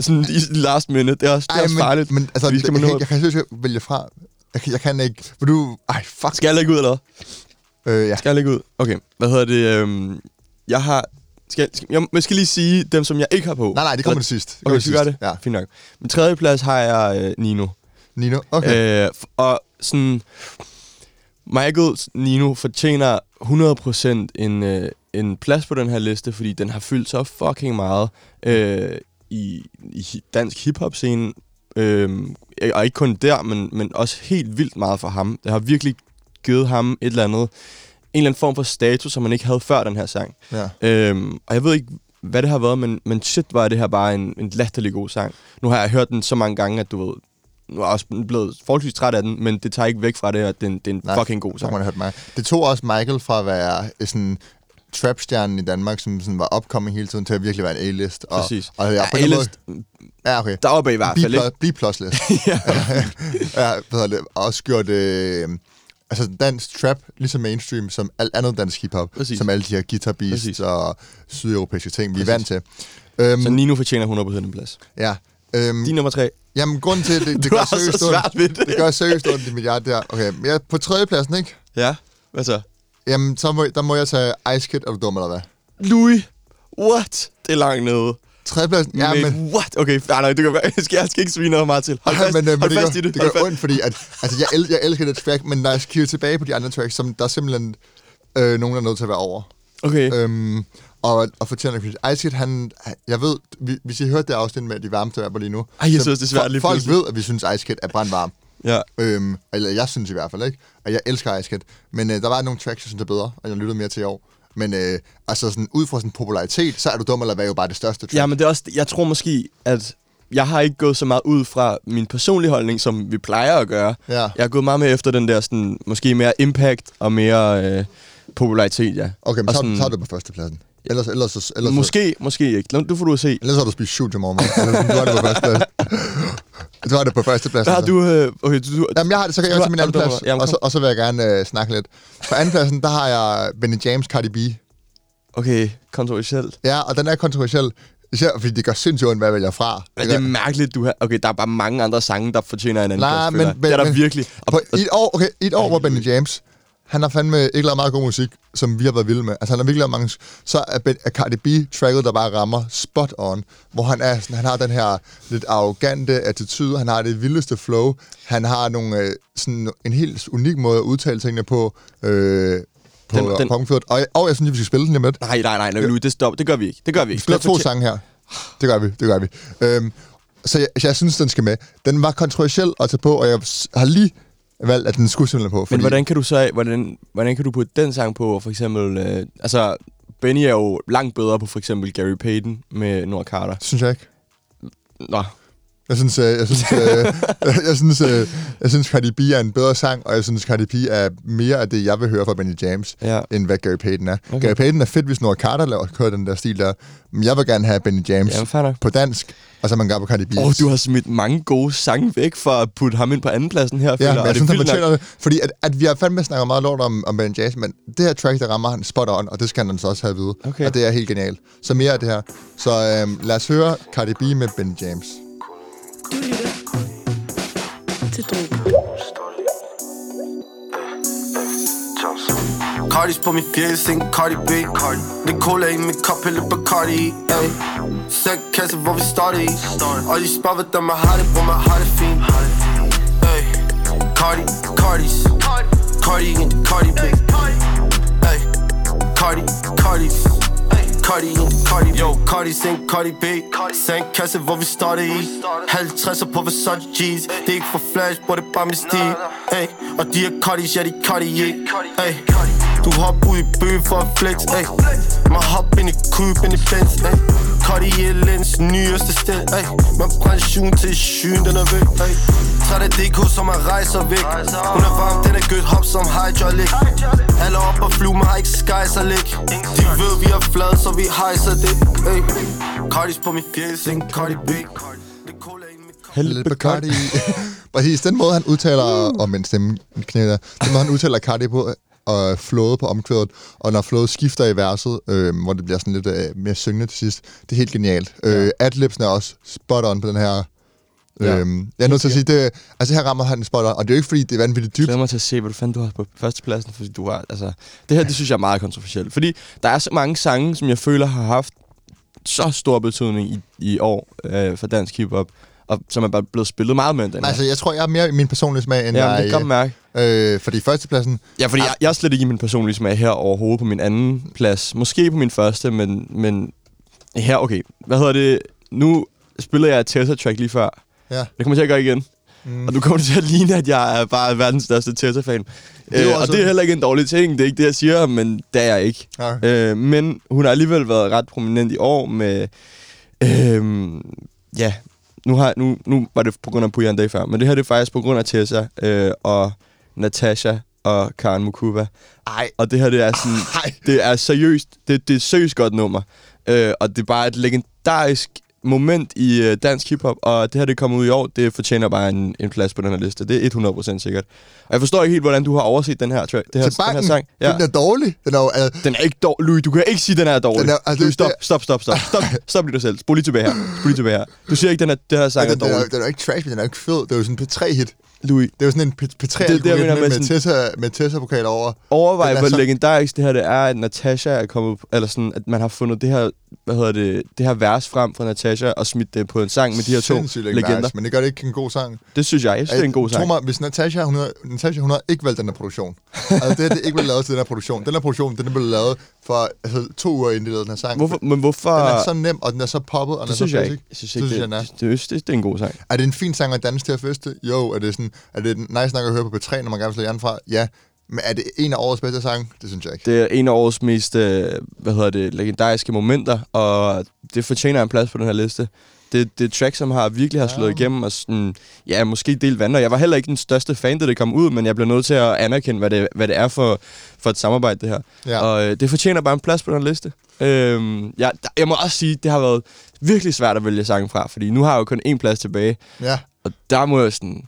[0.00, 1.14] Sådan i last minute.
[1.14, 2.10] Det er også, det er også men, farligt.
[2.10, 4.08] men altså, jeg, skal jeg, man kan, nå- jeg, kan slet ikke vælge fra.
[4.54, 5.24] Jeg, kan- jeg kan ikke...
[5.38, 5.76] For du...
[5.88, 6.34] Ej, fuck.
[6.34, 6.96] Skal jeg lægge ud, eller
[7.84, 7.94] hvad?
[7.94, 8.16] Øh, ja.
[8.16, 8.60] Skal jeg lægge ud?
[8.78, 8.96] Okay.
[9.18, 9.54] Hvad hedder det?
[9.64, 10.20] Øhm,
[10.68, 11.04] jeg har...
[11.50, 13.72] Skal, skal, jeg, skal lige sige dem, som jeg ikke har på.
[13.74, 14.48] Nej, nej, det kommer til sidst.
[14.48, 15.18] Det Okay, kommer så til gør sidst.
[15.20, 15.26] det?
[15.26, 15.34] Ja.
[15.42, 15.64] Fint nok.
[16.00, 17.66] Min tredje plads har jeg øh, Nino.
[18.16, 19.04] Nino, okay.
[19.06, 20.22] Øh, og sådan...
[21.46, 26.78] Michael Nino fortjener 100% en, øh, en plads på den her liste, fordi den har
[26.80, 28.08] fyldt så fucking meget
[28.42, 28.98] øh,
[29.30, 31.32] i, i dansk hiphop-scene.
[31.76, 32.20] Øh,
[32.74, 35.38] og ikke kun der, men, men også helt vildt meget for ham.
[35.44, 35.94] Det har virkelig
[36.44, 37.48] givet ham et eller andet,
[38.14, 40.34] eller anden form for status, som man ikke havde før den her sang.
[40.52, 40.68] Ja.
[40.82, 41.86] Øhm, og jeg ved ikke,
[42.22, 45.08] hvad det har været, men, men shit, var det her bare en, en latterlig god
[45.08, 45.34] sang.
[45.62, 47.14] Nu har jeg hørt den så mange gange, at du ved,
[47.68, 50.32] nu er jeg også blevet forholdsvis træt af den, men det tager ikke væk fra
[50.32, 51.72] det, at det er en, det er en Nej, fucking god Så har sang.
[51.78, 52.12] man hørt mig.
[52.36, 54.38] Det tog også Michael fra at være øh, sådan
[54.92, 58.24] trapstjernen i Danmark, som sådan var upcoming hele tiden, til at virkelig være en A-list.
[58.30, 58.70] Og, Præcis.
[58.76, 59.82] Og, ja, Ja, på en A-list, måde,
[60.26, 60.56] ja, okay.
[60.62, 61.72] deroppe i hvert fald, ikke?
[61.72, 62.14] B plus list.
[62.46, 62.60] ja.
[63.62, 63.72] ja,
[64.06, 64.20] det?
[64.34, 65.48] Og også gjort øh,
[66.10, 69.10] altså dansk trap lige så mainstream som alt andet dansk hiphop.
[69.16, 69.38] Præcis.
[69.38, 70.60] Som alle de her guitar beats Præcis.
[70.60, 70.96] og
[71.28, 72.50] sydeuropæiske ting, vi er Præcis.
[72.50, 72.64] vant
[73.18, 73.24] til.
[73.26, 74.78] Øhm, Så Nino fortjener 100% en plads.
[74.98, 75.14] ja.
[75.54, 76.30] Øhm, Din nummer tre.
[76.56, 78.56] jamen, grunden til, det, det Du gør seriøst svært ondt.
[78.58, 78.66] det.
[78.68, 80.02] Det gør seriøst ondt i mit hjerte der.
[80.08, 81.54] Okay, men jeg på tredjepladsen, ikke?
[81.76, 81.94] Ja,
[82.32, 82.60] hvad så?
[83.06, 85.40] Jamen, så må, der må jeg tage Ice Kid, er du dum eller hvad?
[85.80, 86.22] Louis.
[86.78, 87.30] What?
[87.46, 88.14] Det er langt nede.
[88.44, 88.98] Tredjepladsen?
[88.98, 89.52] Ja, men...
[89.54, 89.76] What?
[89.76, 90.62] Okay, nej, nej, det kan være.
[90.76, 91.98] Jeg skal, jeg skal ikke svine noget meget til.
[92.02, 93.14] Hold fast, men, øh, men hold det, fast gør, i det.
[93.14, 93.44] det gør fast.
[93.44, 96.38] ondt, fordi at, altså, jeg, el, jeg elsker det track, men når jeg kigger tilbage
[96.38, 97.76] på de andre tracks, som der er simpelthen
[98.38, 99.42] øh, nogen, der er nødt til at være over.
[99.82, 100.12] Okay.
[100.14, 100.64] Øhm,
[101.02, 102.70] og, og fortæller Ice Kid, han,
[103.08, 105.66] jeg ved, vi, hvis I hørte det afsnit med de varmeste rapper lige nu.
[105.80, 106.96] Ej, jeg synes, det er svært lige Folk pludselig.
[106.96, 108.32] ved, at vi synes, Ice Kid er brandvarm.
[108.64, 108.80] Ja.
[108.98, 110.58] Øhm, eller jeg synes i hvert fald, ikke?
[110.84, 111.58] Og jeg elsker Ice Kid.
[111.90, 114.00] Men øh, der var nogle tracks, jeg synes er bedre, og jeg lyttede mere til
[114.00, 114.30] i år.
[114.60, 117.54] Men øh, altså sådan, ud fra sådan popularitet, så er du dum eller hvad jo
[117.54, 118.14] bare det største track.
[118.14, 119.94] Ja, men det er også, jeg tror måske, at
[120.32, 123.68] jeg har ikke gået så meget ud fra min personlige holdning, som vi plejer at
[123.68, 123.94] gøre.
[124.08, 124.20] Ja.
[124.20, 127.84] Jeg har gået meget mere efter den der sådan, måske mere impact og mere øh,
[128.36, 129.10] popularitet, ja.
[129.22, 130.62] Okay, men Og så, sådan- så er du på førstepladsen.
[130.84, 132.80] Ellers, ellers, ellers, Måske, måske ikke.
[132.88, 133.38] Du får du at se.
[133.42, 134.38] ellers har du spist shoot i morgen.
[134.66, 135.62] Ellers du har det på førstepladsen.
[136.90, 137.70] Du har det på førstepladsen.
[137.74, 138.04] Der har du...
[138.04, 139.92] Øh, okay, du, du Jamen, jeg har det, så kan jeg har- til min anden
[139.92, 141.86] plads, og, så, og så vil jeg gerne øh, snakke lidt.
[142.28, 144.36] På anden pladsen, der har jeg Benny James, Cardi B.
[145.32, 146.58] okay, kontroversielt.
[146.64, 147.70] Ja, og den er kontroversiel,
[148.12, 149.82] især fordi det gør sindssygt ondt, hvad jeg vælger fra.
[149.96, 150.94] Men det er mærkeligt, du har...
[151.00, 153.62] Okay, der er bare mange andre sange, der fortjener en anden Nej, plads, men- men-
[153.62, 154.26] Det er der men- virkelig.
[154.40, 156.42] Og, på, i et år, okay, i et år, hvor Benny James,
[156.90, 159.36] han har fandme ikke lavet meget god musik, som vi har været vilde med.
[159.40, 160.10] Altså, han har virkelig lavet mange...
[160.44, 164.20] Så er, ben, er Cardi B tracket, der bare rammer spot on, hvor han er
[164.20, 164.98] sådan, han har den her
[165.28, 170.28] lidt arrogante attitude, han har det vildeste flow, han har nogle, øh, sådan en helt
[170.28, 172.60] unik måde at udtale tingene på, øh,
[173.08, 175.12] på Den- den, den, og, og jeg synes, vi skal spille den lige med.
[175.20, 176.38] nej, nej, nej, nej, Louis, det stop.
[176.38, 176.82] Det gør vi ikke.
[176.86, 177.22] Det gør vi Vi ikke.
[177.22, 177.98] spiller Det to sange her.
[178.60, 179.26] Det gør vi, det gør vi.
[179.60, 179.92] Øhm,
[180.44, 181.56] så jeg, jeg synes, den skal med.
[181.84, 183.38] Den var kontroversiel at tage på, og jeg
[183.74, 184.10] har lige
[184.68, 185.64] valgt, at den skulle simpelthen på.
[185.64, 188.50] Fordi, Men hvordan kan du så, hvordan, hvordan kan du putte den sang på, for
[188.50, 189.76] eksempel, øh, altså,
[190.20, 193.54] Benny er jo langt bedre på for eksempel Gary Payton med Nord Carter.
[193.60, 194.06] Synes jeg ikke.
[195.08, 195.22] Nå,
[195.90, 196.78] Jeg synes, øh, jeg synes, øh,
[197.68, 198.28] jeg synes, øh,
[198.60, 201.56] jeg synes, Cardi B er en bedre sang, og jeg synes, Cardi B er mere
[201.56, 203.20] af det, jeg vil høre fra Benny James, Ja.
[203.30, 204.16] end hvad Gary Payton er.
[204.32, 204.46] Okay.
[204.46, 206.72] Gary Payton er fedt, hvis Nora Carter laver kører den der stil der,
[207.12, 210.06] men jeg vil gerne have Benny James Jamen, på dansk, og så man gør på
[210.06, 210.32] Cardi B.
[210.38, 213.28] Åh, oh, du har smidt mange gode sange væk for at putte ham ind på
[213.28, 215.00] andenpladsen her, Ja, føler, men jeg synes, han fortjener det.
[215.20, 218.06] Fordi at, at vi har fandme snakket meget lort om, om Ben James, men det
[218.06, 220.16] her track, der rammer han spot on, og det skal han så også have at
[220.16, 220.34] vide.
[220.44, 220.66] Okay.
[220.66, 221.38] Og det er helt genialt.
[221.62, 222.20] Så mere af det her.
[222.56, 222.70] Så
[223.02, 225.06] øhm, lad os høre Cardi B med Ben James.
[226.10, 226.48] Du lytter
[228.12, 228.60] til Drogen.
[232.90, 234.50] Cardis på min fjælsing, Cardi B.
[235.26, 237.50] Det er cola i min kop, hælde Bacardi i ey.
[238.08, 239.48] Sæt kasse, hvor vi startede i.
[240.10, 242.20] Og de spørger, hvordan man har det, hvor man har det fint.
[243.32, 243.42] Ey.
[244.16, 244.42] Cardi,
[244.80, 245.26] Cardis
[246.04, 247.04] Cardi igen, Cardi B.
[248.32, 248.40] Ey.
[249.16, 249.42] Cardi,
[249.82, 250.39] Cardis
[251.10, 251.34] Cardi
[251.66, 253.24] Cardi Yo, Cardi sing, Cardi B.
[253.86, 255.42] Sand kasse, hvor vi startede i.
[255.68, 259.14] 50'er på Versace G's Det er ikke for flash, hvor det er bare med stil.
[259.52, 259.66] Ey.
[259.98, 261.68] Og de er Cardis, ja de Cardi ikke
[262.06, 262.14] ey.
[262.84, 264.64] Du hop ud i bøge for at flex ey.
[265.30, 267.16] Man hop ind i coupe, ind i Benz ey.
[267.70, 269.64] Cartier lens, nyeste stil ey.
[269.98, 272.12] Man pension til skyen, den er væk ey.
[272.66, 274.24] Træt af DK, som man rejser væk
[274.74, 276.72] Hun er varm, den er gødt hop som hydraulic
[277.44, 279.26] Alle op og flyve, man har ikke sky så læk
[279.78, 281.74] De ved, vi er flade, så vi hejser det
[282.12, 282.20] ey.
[282.90, 284.50] Cardis på min fjælsing, Cardi B
[285.26, 286.14] Det cola i min kop.
[286.14, 286.90] Helvede Bacardi.
[287.74, 288.82] Præcis, den måde, han udtaler
[289.22, 291.74] om en stemme knæ der, den måde, han udtaler Cardi på,
[292.10, 295.92] og flåde på omkvædet, og når flåde skifter i verset, øh, hvor det bliver sådan
[295.92, 298.14] lidt øh, mere syngende til sidst, det er helt genialt.
[298.24, 298.28] Ja.
[298.28, 300.42] Øh, adlibsen er også spot on på den her.
[301.20, 301.38] Ja.
[301.38, 303.88] Øhm, jeg er nødt til at sige, det, altså her rammer han spot on, og
[303.88, 304.86] det er jo ikke fordi, det er vanvittigt dybt.
[304.86, 307.24] glæder mig til at se, hvad du fandt, du har på førstepladsen, fordi du har,
[307.28, 307.52] altså,
[307.88, 310.68] det her, det synes jeg er meget kontroversielt, fordi der er så mange sange, som
[310.68, 311.54] jeg føler har haft
[312.26, 315.28] så stor betydning i, i år øh, for dansk hiphop,
[315.70, 317.26] og som er bare blevet spillet meget med den her.
[317.26, 319.46] Altså, jeg tror, jeg er mere i min personlige smag, end ja, jeg det kan
[319.46, 319.72] mærke.
[319.94, 323.08] øh, fordi førstepladsen, Ja, fordi jeg, jeg er slet ikke i min personlige smag her
[323.08, 324.74] overhovedet på min anden plads.
[324.74, 326.52] Måske på min første, men, men
[327.16, 327.60] her, okay.
[327.86, 328.38] Hvad hedder det?
[328.70, 329.06] Nu
[329.38, 330.82] spillede jeg et Tessa-track lige før.
[331.10, 331.18] ja.
[331.18, 332.04] Det kommer til at gøre igen.
[332.44, 332.66] Mm.
[332.68, 335.44] Og du kommer til at ligne, at jeg er bare verdens største Tessa-fan.
[335.94, 337.32] Øh, og det er heller ikke en dårlig ting.
[337.32, 339.08] Det er ikke det, jeg siger, men det er jeg ikke.
[339.18, 339.36] Ja.
[339.70, 342.48] Øh, men hun har alligevel været ret prominent i år med...
[343.22, 344.00] Øh,
[344.58, 344.72] ja,
[345.26, 347.54] nu, har, nu, nu var det på grund af Pujan Day før, men det her
[347.54, 349.52] det er faktisk på grund af Tessa øh, og
[349.96, 351.86] Natasha og Karen Mukuba.
[352.26, 353.38] Ej, Og det her, det er sådan...
[353.64, 353.74] Ej.
[353.86, 354.68] Det er seriøst.
[354.88, 356.02] Det, det er et seriøst godt nummer.
[356.46, 358.30] Øh, og det er bare et legendarisk
[358.64, 361.54] moment i øh, dansk hiphop, og det her, det er kommet ud i år, det
[361.54, 363.24] fortjener bare en, en plads på den her liste.
[363.24, 363.50] Det er
[363.94, 364.24] 100% sikkert.
[364.66, 366.78] Og jeg forstår ikke helt, hvordan du har overset den her, track, det her, til
[366.86, 367.26] den her sang.
[367.40, 367.52] Ja.
[367.52, 368.16] den er dårlig.
[368.24, 369.46] Den er jo, altså, Den er ikke dårlig.
[369.48, 370.60] Louis, du kan ikke sige, den er dårlig.
[370.60, 371.98] Den er- altså, Louis, stop, det- stop, stop, stop.
[372.08, 372.98] Stop, stop lige dig selv.
[372.98, 373.52] Spol lige tilbage her.
[373.52, 374.24] Spol lige tilbage her.
[374.50, 375.90] Du siger ikke, den, er, den her sang er den, den, er, dårlig.
[375.92, 376.94] den er jo ikke trash, men den er ikke fed.
[377.02, 377.94] Det er jo sådan en P3-hit.
[378.22, 380.26] Louis, Det er jo sådan en P- P3 Det det, jeg mener med, med sådan-
[380.26, 381.72] Tessa, med Tessa-pokal over.
[381.90, 385.32] overvej, er hvor så- legendarisk det her det er, at Natasha er kommet, eller sådan,
[385.36, 386.30] at man har fundet det her,
[386.64, 389.76] hvad hedder det, det her vers frem fra Natasha og smidt det på en sang
[389.76, 390.68] med de her to Sindssygt legender.
[390.68, 392.00] legendarisk, Men det gør det ikke en god sang.
[392.16, 392.58] Det synes jeg.
[392.58, 393.26] Jeg synes, det er en god sang.
[393.26, 395.94] mig, hvis Natasha, hun havde, Natasha, hun havde ikke valgt den her produktion.
[396.30, 397.84] altså, det, her, det ikke blevet lavet til den her produktion.
[397.84, 400.70] Den her produktion, den er blevet lavet for altså, to uger inden de lavede den
[400.70, 400.96] her sang.
[400.96, 401.70] Hvorfor, men hvorfor...
[401.70, 403.56] Den er så nem, og den er så poppet, og den det er synes så
[403.56, 403.72] jeg basic.
[403.72, 403.84] ikke.
[403.90, 404.96] Jeg synes Det ikke, synes det, jeg, det, er.
[404.96, 405.74] det, det, det er en god sang.
[405.90, 407.34] Er det en fin sang at danse til at feste?
[407.42, 407.70] Jo.
[407.70, 409.94] Er det, sådan, er det nice nok at høre på P3, når man gerne vil
[409.94, 410.38] slå hjernen fra?
[410.50, 410.66] Ja.
[411.08, 412.52] Men er det en af årets bedste sang?
[412.62, 413.10] Det synes jeg ikke.
[413.10, 417.82] Det er en af årets mest, øh, hvad hedder det, legendariske momenter, og det fortjener
[417.82, 418.68] en plads på den her liste.
[419.12, 420.74] Det, det er track, som har virkelig har slået Ja.
[420.74, 421.54] igennem, og sådan,
[421.86, 422.80] ja, måske delt vandre.
[422.80, 425.06] Jeg var heller ikke den største fan, da det kom ud, men jeg blev nødt
[425.06, 426.80] til at anerkende, hvad det, hvad det er for,
[427.18, 427.98] for et samarbejde, det her.
[428.26, 428.38] Ja.
[428.40, 430.12] Og øh, det fortjener bare en plads på den her liste.
[430.40, 432.62] Øhm, ja, der, jeg må også sige, det har været
[433.00, 435.76] virkelig svært at vælge sangen fra, fordi nu har jeg jo kun én plads tilbage,
[436.00, 436.18] Ja.
[436.44, 437.42] og der må jeg sådan...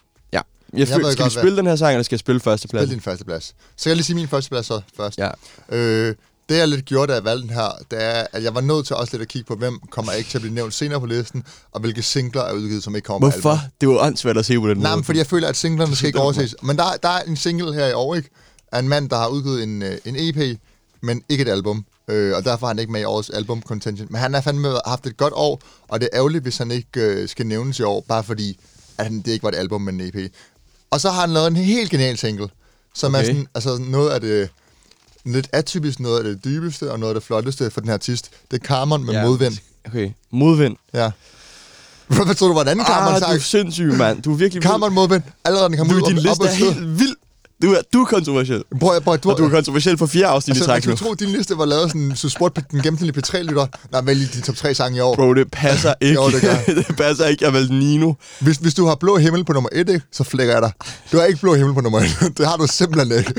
[0.73, 2.87] Jeg, skal vi godt, hvad- spille den her sang, eller skal jeg spille førstepladsen?
[2.89, 3.45] Spil din første plads.
[3.77, 5.19] Så kan jeg lige sige min første plads så først.
[5.19, 5.31] Ja.
[5.69, 6.15] Øh,
[6.49, 8.87] det jeg lidt gjorde, da jeg valgte den her, det er, at jeg var nødt
[8.87, 11.07] til også lidt at kigge på, hvem kommer ikke til at blive nævnt senere på
[11.07, 13.61] listen, og hvilke singler er udgivet, som ikke kommer på Hvorfor?
[13.81, 16.07] Det var åndssvært at se på den Nej, men fordi jeg føler, at singlerne skal
[16.11, 16.55] ikke overses.
[16.63, 18.29] Men der, der er en single her i år, ikke?
[18.73, 20.59] Af en mand, der har udgivet en, øh, en EP,
[21.01, 21.85] men ikke et album.
[22.09, 24.09] Øh, og derfor er han ikke med i årets album contention.
[24.11, 26.89] Men han har fandme haft et godt år, og det er ærgerligt, hvis han ikke
[27.01, 28.61] øh, skal nævnes i år, bare fordi
[28.99, 30.33] at han, det ikke var et album, men en EP.
[30.93, 32.49] Og så har han lavet en helt genial single,
[32.95, 33.23] som okay.
[33.23, 34.49] er sådan, altså noget af det
[35.25, 38.31] lidt atypisk, noget af det dybeste og noget af det flotteste for den her artist.
[38.51, 39.27] Det er Carmon med ja.
[39.27, 39.55] modvind.
[39.87, 40.77] Okay, modvind.
[40.95, 41.11] Ja.
[42.25, 43.43] Hvad tror du, var den anden Carmon Ah, du er sang?
[43.43, 44.23] sindssyg, mand.
[44.23, 45.23] Du er virkelig Carmon modvind.
[45.45, 47.17] Allerede den kom Du, ud din op- liste op er helt vild.
[47.63, 48.63] Du er, du er kontroversiel.
[48.81, 50.97] Prøv, prøv, du, Og du er kontroversiel for fire afsnit altså, i træk nu.
[50.97, 54.41] skulle tro, din liste var lavet sådan, så spurgte den gennemsnitlige P3-lytter, nej, vælg de
[54.41, 55.15] top 3 sange i år.
[55.15, 56.15] Bro, det passer ikke.
[56.15, 56.55] Jo, det gør.
[56.89, 57.45] det passer ikke.
[57.45, 58.13] Jeg valgte Nino.
[58.41, 60.73] Hvis, hvis du har blå himmel på nummer 1, ikke, så flækker jeg dig.
[61.13, 62.07] Du har ikke blå himmel på nummer 1.
[62.39, 63.35] det har du simpelthen ikke.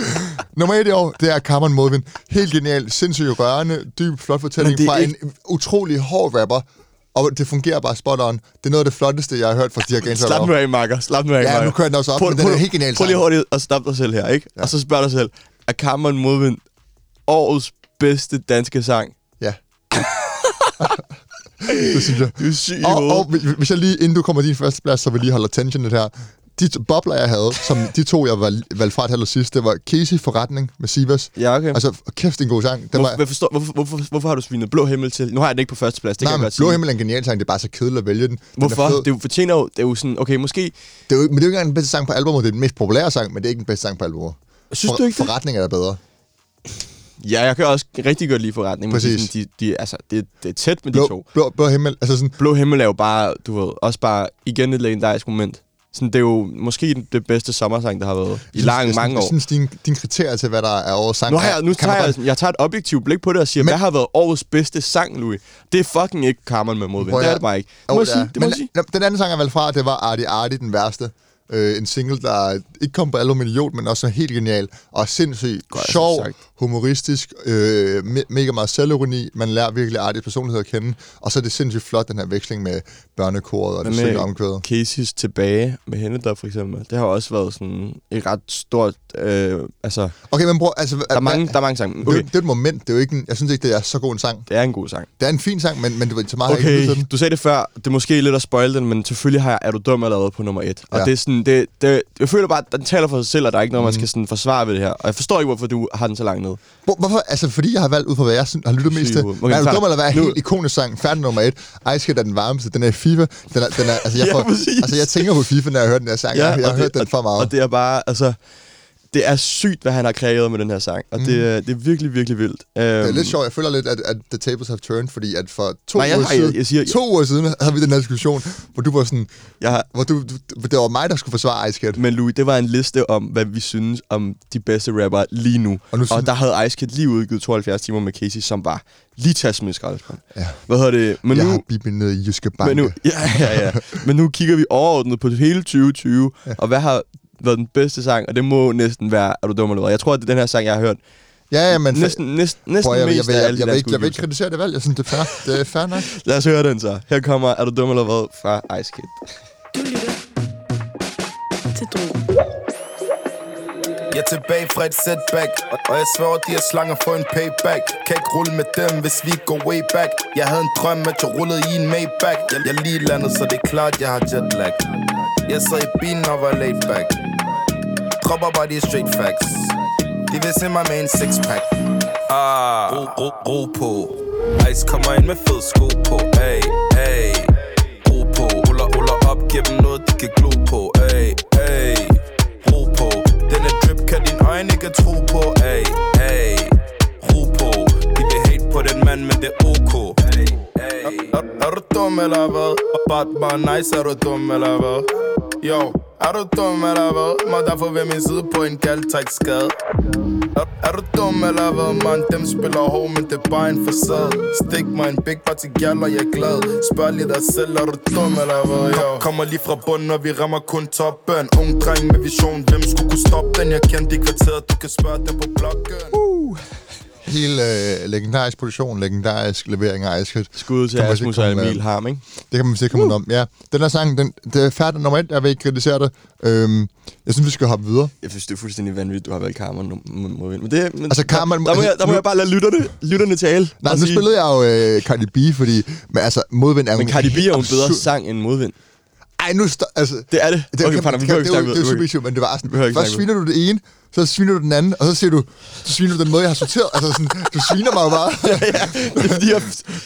[0.58, 2.04] nummer 1 i år, det er Cameron Modvind.
[2.30, 6.62] Helt genial, sindssygt rørende, dyb, flot fortælling fra ikke- en utrolig hård rapper.
[7.16, 8.34] Og det fungerer bare spot on.
[8.36, 10.28] Det er noget af det flotteste, jeg har hørt fra de her gangster.
[10.28, 11.00] Slap nu af, Marker.
[11.00, 12.72] Slap nu af, Ja, nu kører den også op, Prøv- men den er prøv- helt
[12.72, 14.48] genial Prøv lige hurtigt at stoppe dig selv her, ikke?
[14.58, 14.62] Ja.
[14.62, 15.30] Og så spørg dig selv,
[15.68, 16.58] er Cameron Modvind
[17.28, 19.14] årets bedste danske sang?
[19.42, 19.54] Ja.
[21.94, 22.32] det synes jeg.
[22.40, 23.26] Du er syg Og, og
[23.58, 25.84] hvis- jeg lige, inden du kommer din første plads, så vil jeg lige holde attention
[25.84, 26.08] lidt her.
[26.60, 29.78] De bobler, jeg havde, som de to, jeg valg- valgte fra halvt sidst, det var
[29.90, 31.32] Casey Forretning med Sivas.
[31.38, 31.68] Ja, okay.
[31.68, 32.82] Altså, kæft, det er en god sang.
[32.82, 35.34] Den Hvorfor, var, forstår, hvorfor, hvorfor, hvorfor har du svinet Blå Himmel til?
[35.34, 36.72] Nu har jeg den ikke på første plads, det nej, kan jeg godt Blå sige.
[36.74, 38.30] Himmel er en genial sang, det er bare så kedeligt at vælge den.
[38.38, 38.84] den Hvorfor?
[38.84, 38.98] Er fed.
[38.98, 40.62] Det er jo, fortjener jo, det er jo sådan, okay, måske...
[41.10, 42.48] det er jo, men det er jo ikke engang den bedste sang på albumet, det
[42.48, 44.34] er den mest populære sang, men det er ikke den bedste sang på albumet.
[44.74, 45.26] Synes For, du ikke det?
[45.28, 45.96] Forretning er der bedre.
[47.30, 49.30] Ja, jeg kan også rigtig godt lide forretning, men de, Præcis.
[49.30, 51.26] de, de, altså, det, det er tæt med de Blå, to.
[51.34, 54.74] blå, blå Himmel, altså sådan, Blå Himmel er jo bare, du ved, også bare igen
[54.74, 55.62] et legendarisk moment.
[55.94, 58.96] Sådan, det er jo måske det bedste sommersang, der har været i synes- lang, jeg
[58.96, 59.28] mange år.
[59.28, 62.06] synes, dine, dine kriterier til, hvad der er årets sang, Nu, har jeg, nu tager
[62.06, 64.44] jeg, jeg tager et objektivt blik på det og siger, Men- hvad har været årets
[64.44, 65.42] bedste sang, Louis?
[65.72, 67.18] Det er fucking ikke Carmen med modvind.
[67.18, 67.70] Det er det bare ikke.
[67.90, 68.22] Må jeg det sige.
[68.22, 68.70] Det må Men jeg sige.
[68.94, 71.10] den anden sang, jeg valgte fra, det var Artie Artie, den værste.
[71.50, 72.52] Øh, en single, der
[72.82, 76.36] ikke kom på album Idiot, men også er helt genial, og sindssygt Godt sjov, sagt.
[76.60, 81.40] humoristisk, øh, me- mega meget selvironi, man lærer virkelig artig personlighed at kende, og så
[81.40, 82.82] er det sindssygt flot, den her veksling med
[83.18, 84.72] børnekoret og det synger omkvædet.
[84.72, 86.86] Casey's tilbage med hende der for eksempel.
[86.90, 88.94] Det har også været sådan et ret stort...
[89.18, 90.96] Øh, altså, Okay, men bror, altså...
[91.10, 92.08] der er mange, der er mange sange.
[92.08, 92.18] Okay.
[92.18, 93.82] Det, det er et moment, det er jo ikke en, jeg synes ikke, det er
[93.82, 94.50] så god en sang.
[94.50, 95.08] det er en god sang.
[95.20, 97.04] Det er en fin sang, men, men du ved, så meget ikke Okay, til den.
[97.12, 97.72] du sagde det før.
[97.76, 100.32] Det er måske lidt at spoil den, men selvfølgelig har jeg Er du dum hvad
[100.32, 100.82] på nummer et.
[100.92, 101.06] Og Ja.
[101.06, 103.52] det er sådan, det, det, jeg føler bare, at den taler for sig selv, og
[103.52, 104.90] der er ikke noget, man skal sådan forsvare ved det her.
[104.90, 106.56] Og jeg forstår ikke, hvorfor du har den så langt ned.
[106.86, 107.24] Hvor, hvorfor?
[107.28, 109.26] Altså, fordi jeg har valgt ud fra, hvad jeg har lyttet mest til.
[109.26, 110.12] Okay, er du dum eller hvad?
[110.12, 111.00] Helt ikonisk sang.
[111.00, 111.54] Færdig nummer et.
[111.96, 112.70] Ice er den varmeste.
[112.70, 113.26] Den er FIFA.
[113.54, 114.68] Den er, den er, altså, jeg, Ja, præcis.
[114.84, 116.38] altså, jeg tænker på FIFA, når jeg hører den her sang.
[116.38, 117.40] Ja, jeg, jeg har hørt den for meget.
[117.40, 118.34] Og det er bare, altså...
[119.14, 121.06] Det er sygt, hvad han har kreeret med den her sang.
[121.12, 121.26] Og mm.
[121.26, 122.64] det, er- det er virkelig, virkelig vildt.
[122.76, 123.44] det er Øhm, lidt sjovt.
[123.44, 126.18] Jeg føler lidt, at, at the tables have turned, fordi at for to, Nej, jeg-
[126.18, 128.42] uger, jeg- siden, jeg siger- to uger siden havde vi den her diskussion,
[128.74, 129.28] hvor du var sådan,
[129.62, 130.36] Jeg har, hvor du, du,
[130.72, 131.94] det var mig, der skulle forsvare Ice Kid.
[131.94, 135.58] Men Louis, det var en liste om, hvad vi synes om de bedste rapper lige
[135.58, 135.80] nu.
[135.92, 138.66] Og nu synes- og der havde Ice Kid lige udgivet 72 timer med Casey, som
[138.66, 138.84] var
[139.18, 140.20] lige smide skraldespand.
[140.38, 140.48] Ja.
[140.68, 141.18] Hvad hedder det?
[141.24, 142.76] Men jeg nu, har biblet ned i Jyske Banke.
[142.76, 143.72] men nu, ja, ja, ja.
[144.06, 146.54] men nu kigger vi overordnet på hele 2020, ja.
[146.58, 147.02] og hvad har
[147.46, 148.30] været den bedste sang?
[148.30, 149.92] Og det må næsten være, er du dum eller hvad?
[149.92, 150.98] Jeg tror, at det er den her sang, jeg har hørt
[151.52, 153.68] ja, ja, men næsten, næsten, næsten Prøv, jeg, jeg, mest jeg, af jeg, alle jeg,
[153.68, 154.74] ikke, danske jeg vil ikke kritisere det valg.
[154.74, 155.52] Jeg synes, det er fair.
[155.54, 156.04] Det er fair nok.
[156.26, 157.00] Lad os høre den så.
[157.10, 158.28] Her kommer, er du dum eller hvad?
[158.42, 159.04] Fra Ice Kid.
[159.76, 160.12] Du lytter
[161.78, 162.73] til Drogen.
[164.14, 165.52] Jeg er tilbage fra et setback
[165.90, 167.84] Og jeg sværger, de her slanger for en payback.
[168.06, 170.12] Kan ikke rulle med dem, hvis vi går way back.
[170.40, 172.40] Jeg havde en drøm, at jeg rullede i en Maybach.
[172.54, 174.74] Jeg, jeg lige landet, så det er klart, jeg har jetlag.
[175.52, 177.08] Jeg sad i bilen og var laid back.
[178.24, 179.50] Dropper bare de straight facts.
[180.32, 181.64] De vil se mig med en six pack
[182.30, 183.92] Ah, ro, ro, ro på.
[184.72, 186.18] Ice kommer ind med fed sko på.
[186.50, 186.62] Ay,
[187.08, 187.30] ay
[188.08, 190.80] Ro på, ruller, ruller op Giv dem noget, de kan glo på.
[191.10, 191.28] Ay,
[191.70, 192.03] ay
[194.50, 195.42] øjne ikke tro på
[195.74, 195.84] Ay,
[196.32, 196.58] ay
[197.30, 197.70] Ro på
[198.16, 199.94] De vil hate på den mand, men det er ok
[200.38, 202.72] Ay, ay er, er du dum eller hvad?
[203.10, 205.00] Bare, bare nice, er du dum eller hvad?
[205.64, 207.52] Yo, er du dum eller hvad?
[207.52, 209.70] Må derfor ved min side på en kaldtræk skade
[210.62, 212.20] er, er du dum eller hvad, man?
[212.32, 216.04] Dem spiller hård, men det er bare en facade Stik mig en big party gal,
[216.04, 216.58] og jeg er glad
[216.92, 219.08] Spørg lige dig selv, er du dum eller hvad, yo?
[219.20, 223.10] Kommer lige fra bunden, og vi rammer kun toppen Ung dreng med vision, hvem skulle
[223.10, 223.68] kunne stoppe den?
[223.72, 226.02] Jeg kendte i kvarteret, du kan spørge dem på bloggen
[227.26, 230.46] Helt øh, legendarisk produktion, legendarisk levering af Ice.
[230.52, 232.20] Skud til Asmus og Emil Harm, ikke?
[232.52, 233.14] Det kan man sige, komme uh.
[233.14, 233.26] om.
[233.30, 235.26] Ja, den her sang, den, det er færdig nummer et.
[235.30, 236.12] Jeg vil ikke kritisere det.
[236.44, 236.80] Øhm,
[237.26, 238.08] jeg synes, vi skal hoppe videre.
[238.24, 239.82] Jeg synes, det er fuldstændig vanvittigt, du har valgt Karma.
[239.82, 239.98] Må,
[240.50, 242.50] men det, men Altså, Karma- der, der, må jeg, der må nu- jeg bare lade
[242.50, 243.70] lytterne, lytterne tale.
[243.82, 245.82] Nej, nu sige- spillede jeg jo øh, Cardi B, fordi...
[246.10, 248.74] Men altså, modvind er Men en Cardi B er jo en bedre sang end modvind.
[249.44, 249.64] Ej, nu...
[249.64, 250.64] St- altså, Det er det.
[250.78, 252.84] det, okay, kan, vi behøver ikke snakke det er jo subjektivt, men det var sådan...
[252.84, 253.80] ikke Først sviner du det ene,
[254.16, 255.44] så sviner du den anden, og så siger du,
[255.84, 256.90] så sviner du den måde, jeg har sorteret.
[256.94, 258.32] Altså sådan, du sviner mig jo bare.
[258.52, 258.90] ja, ja.
[259.22, 259.62] Det er fordi, jeg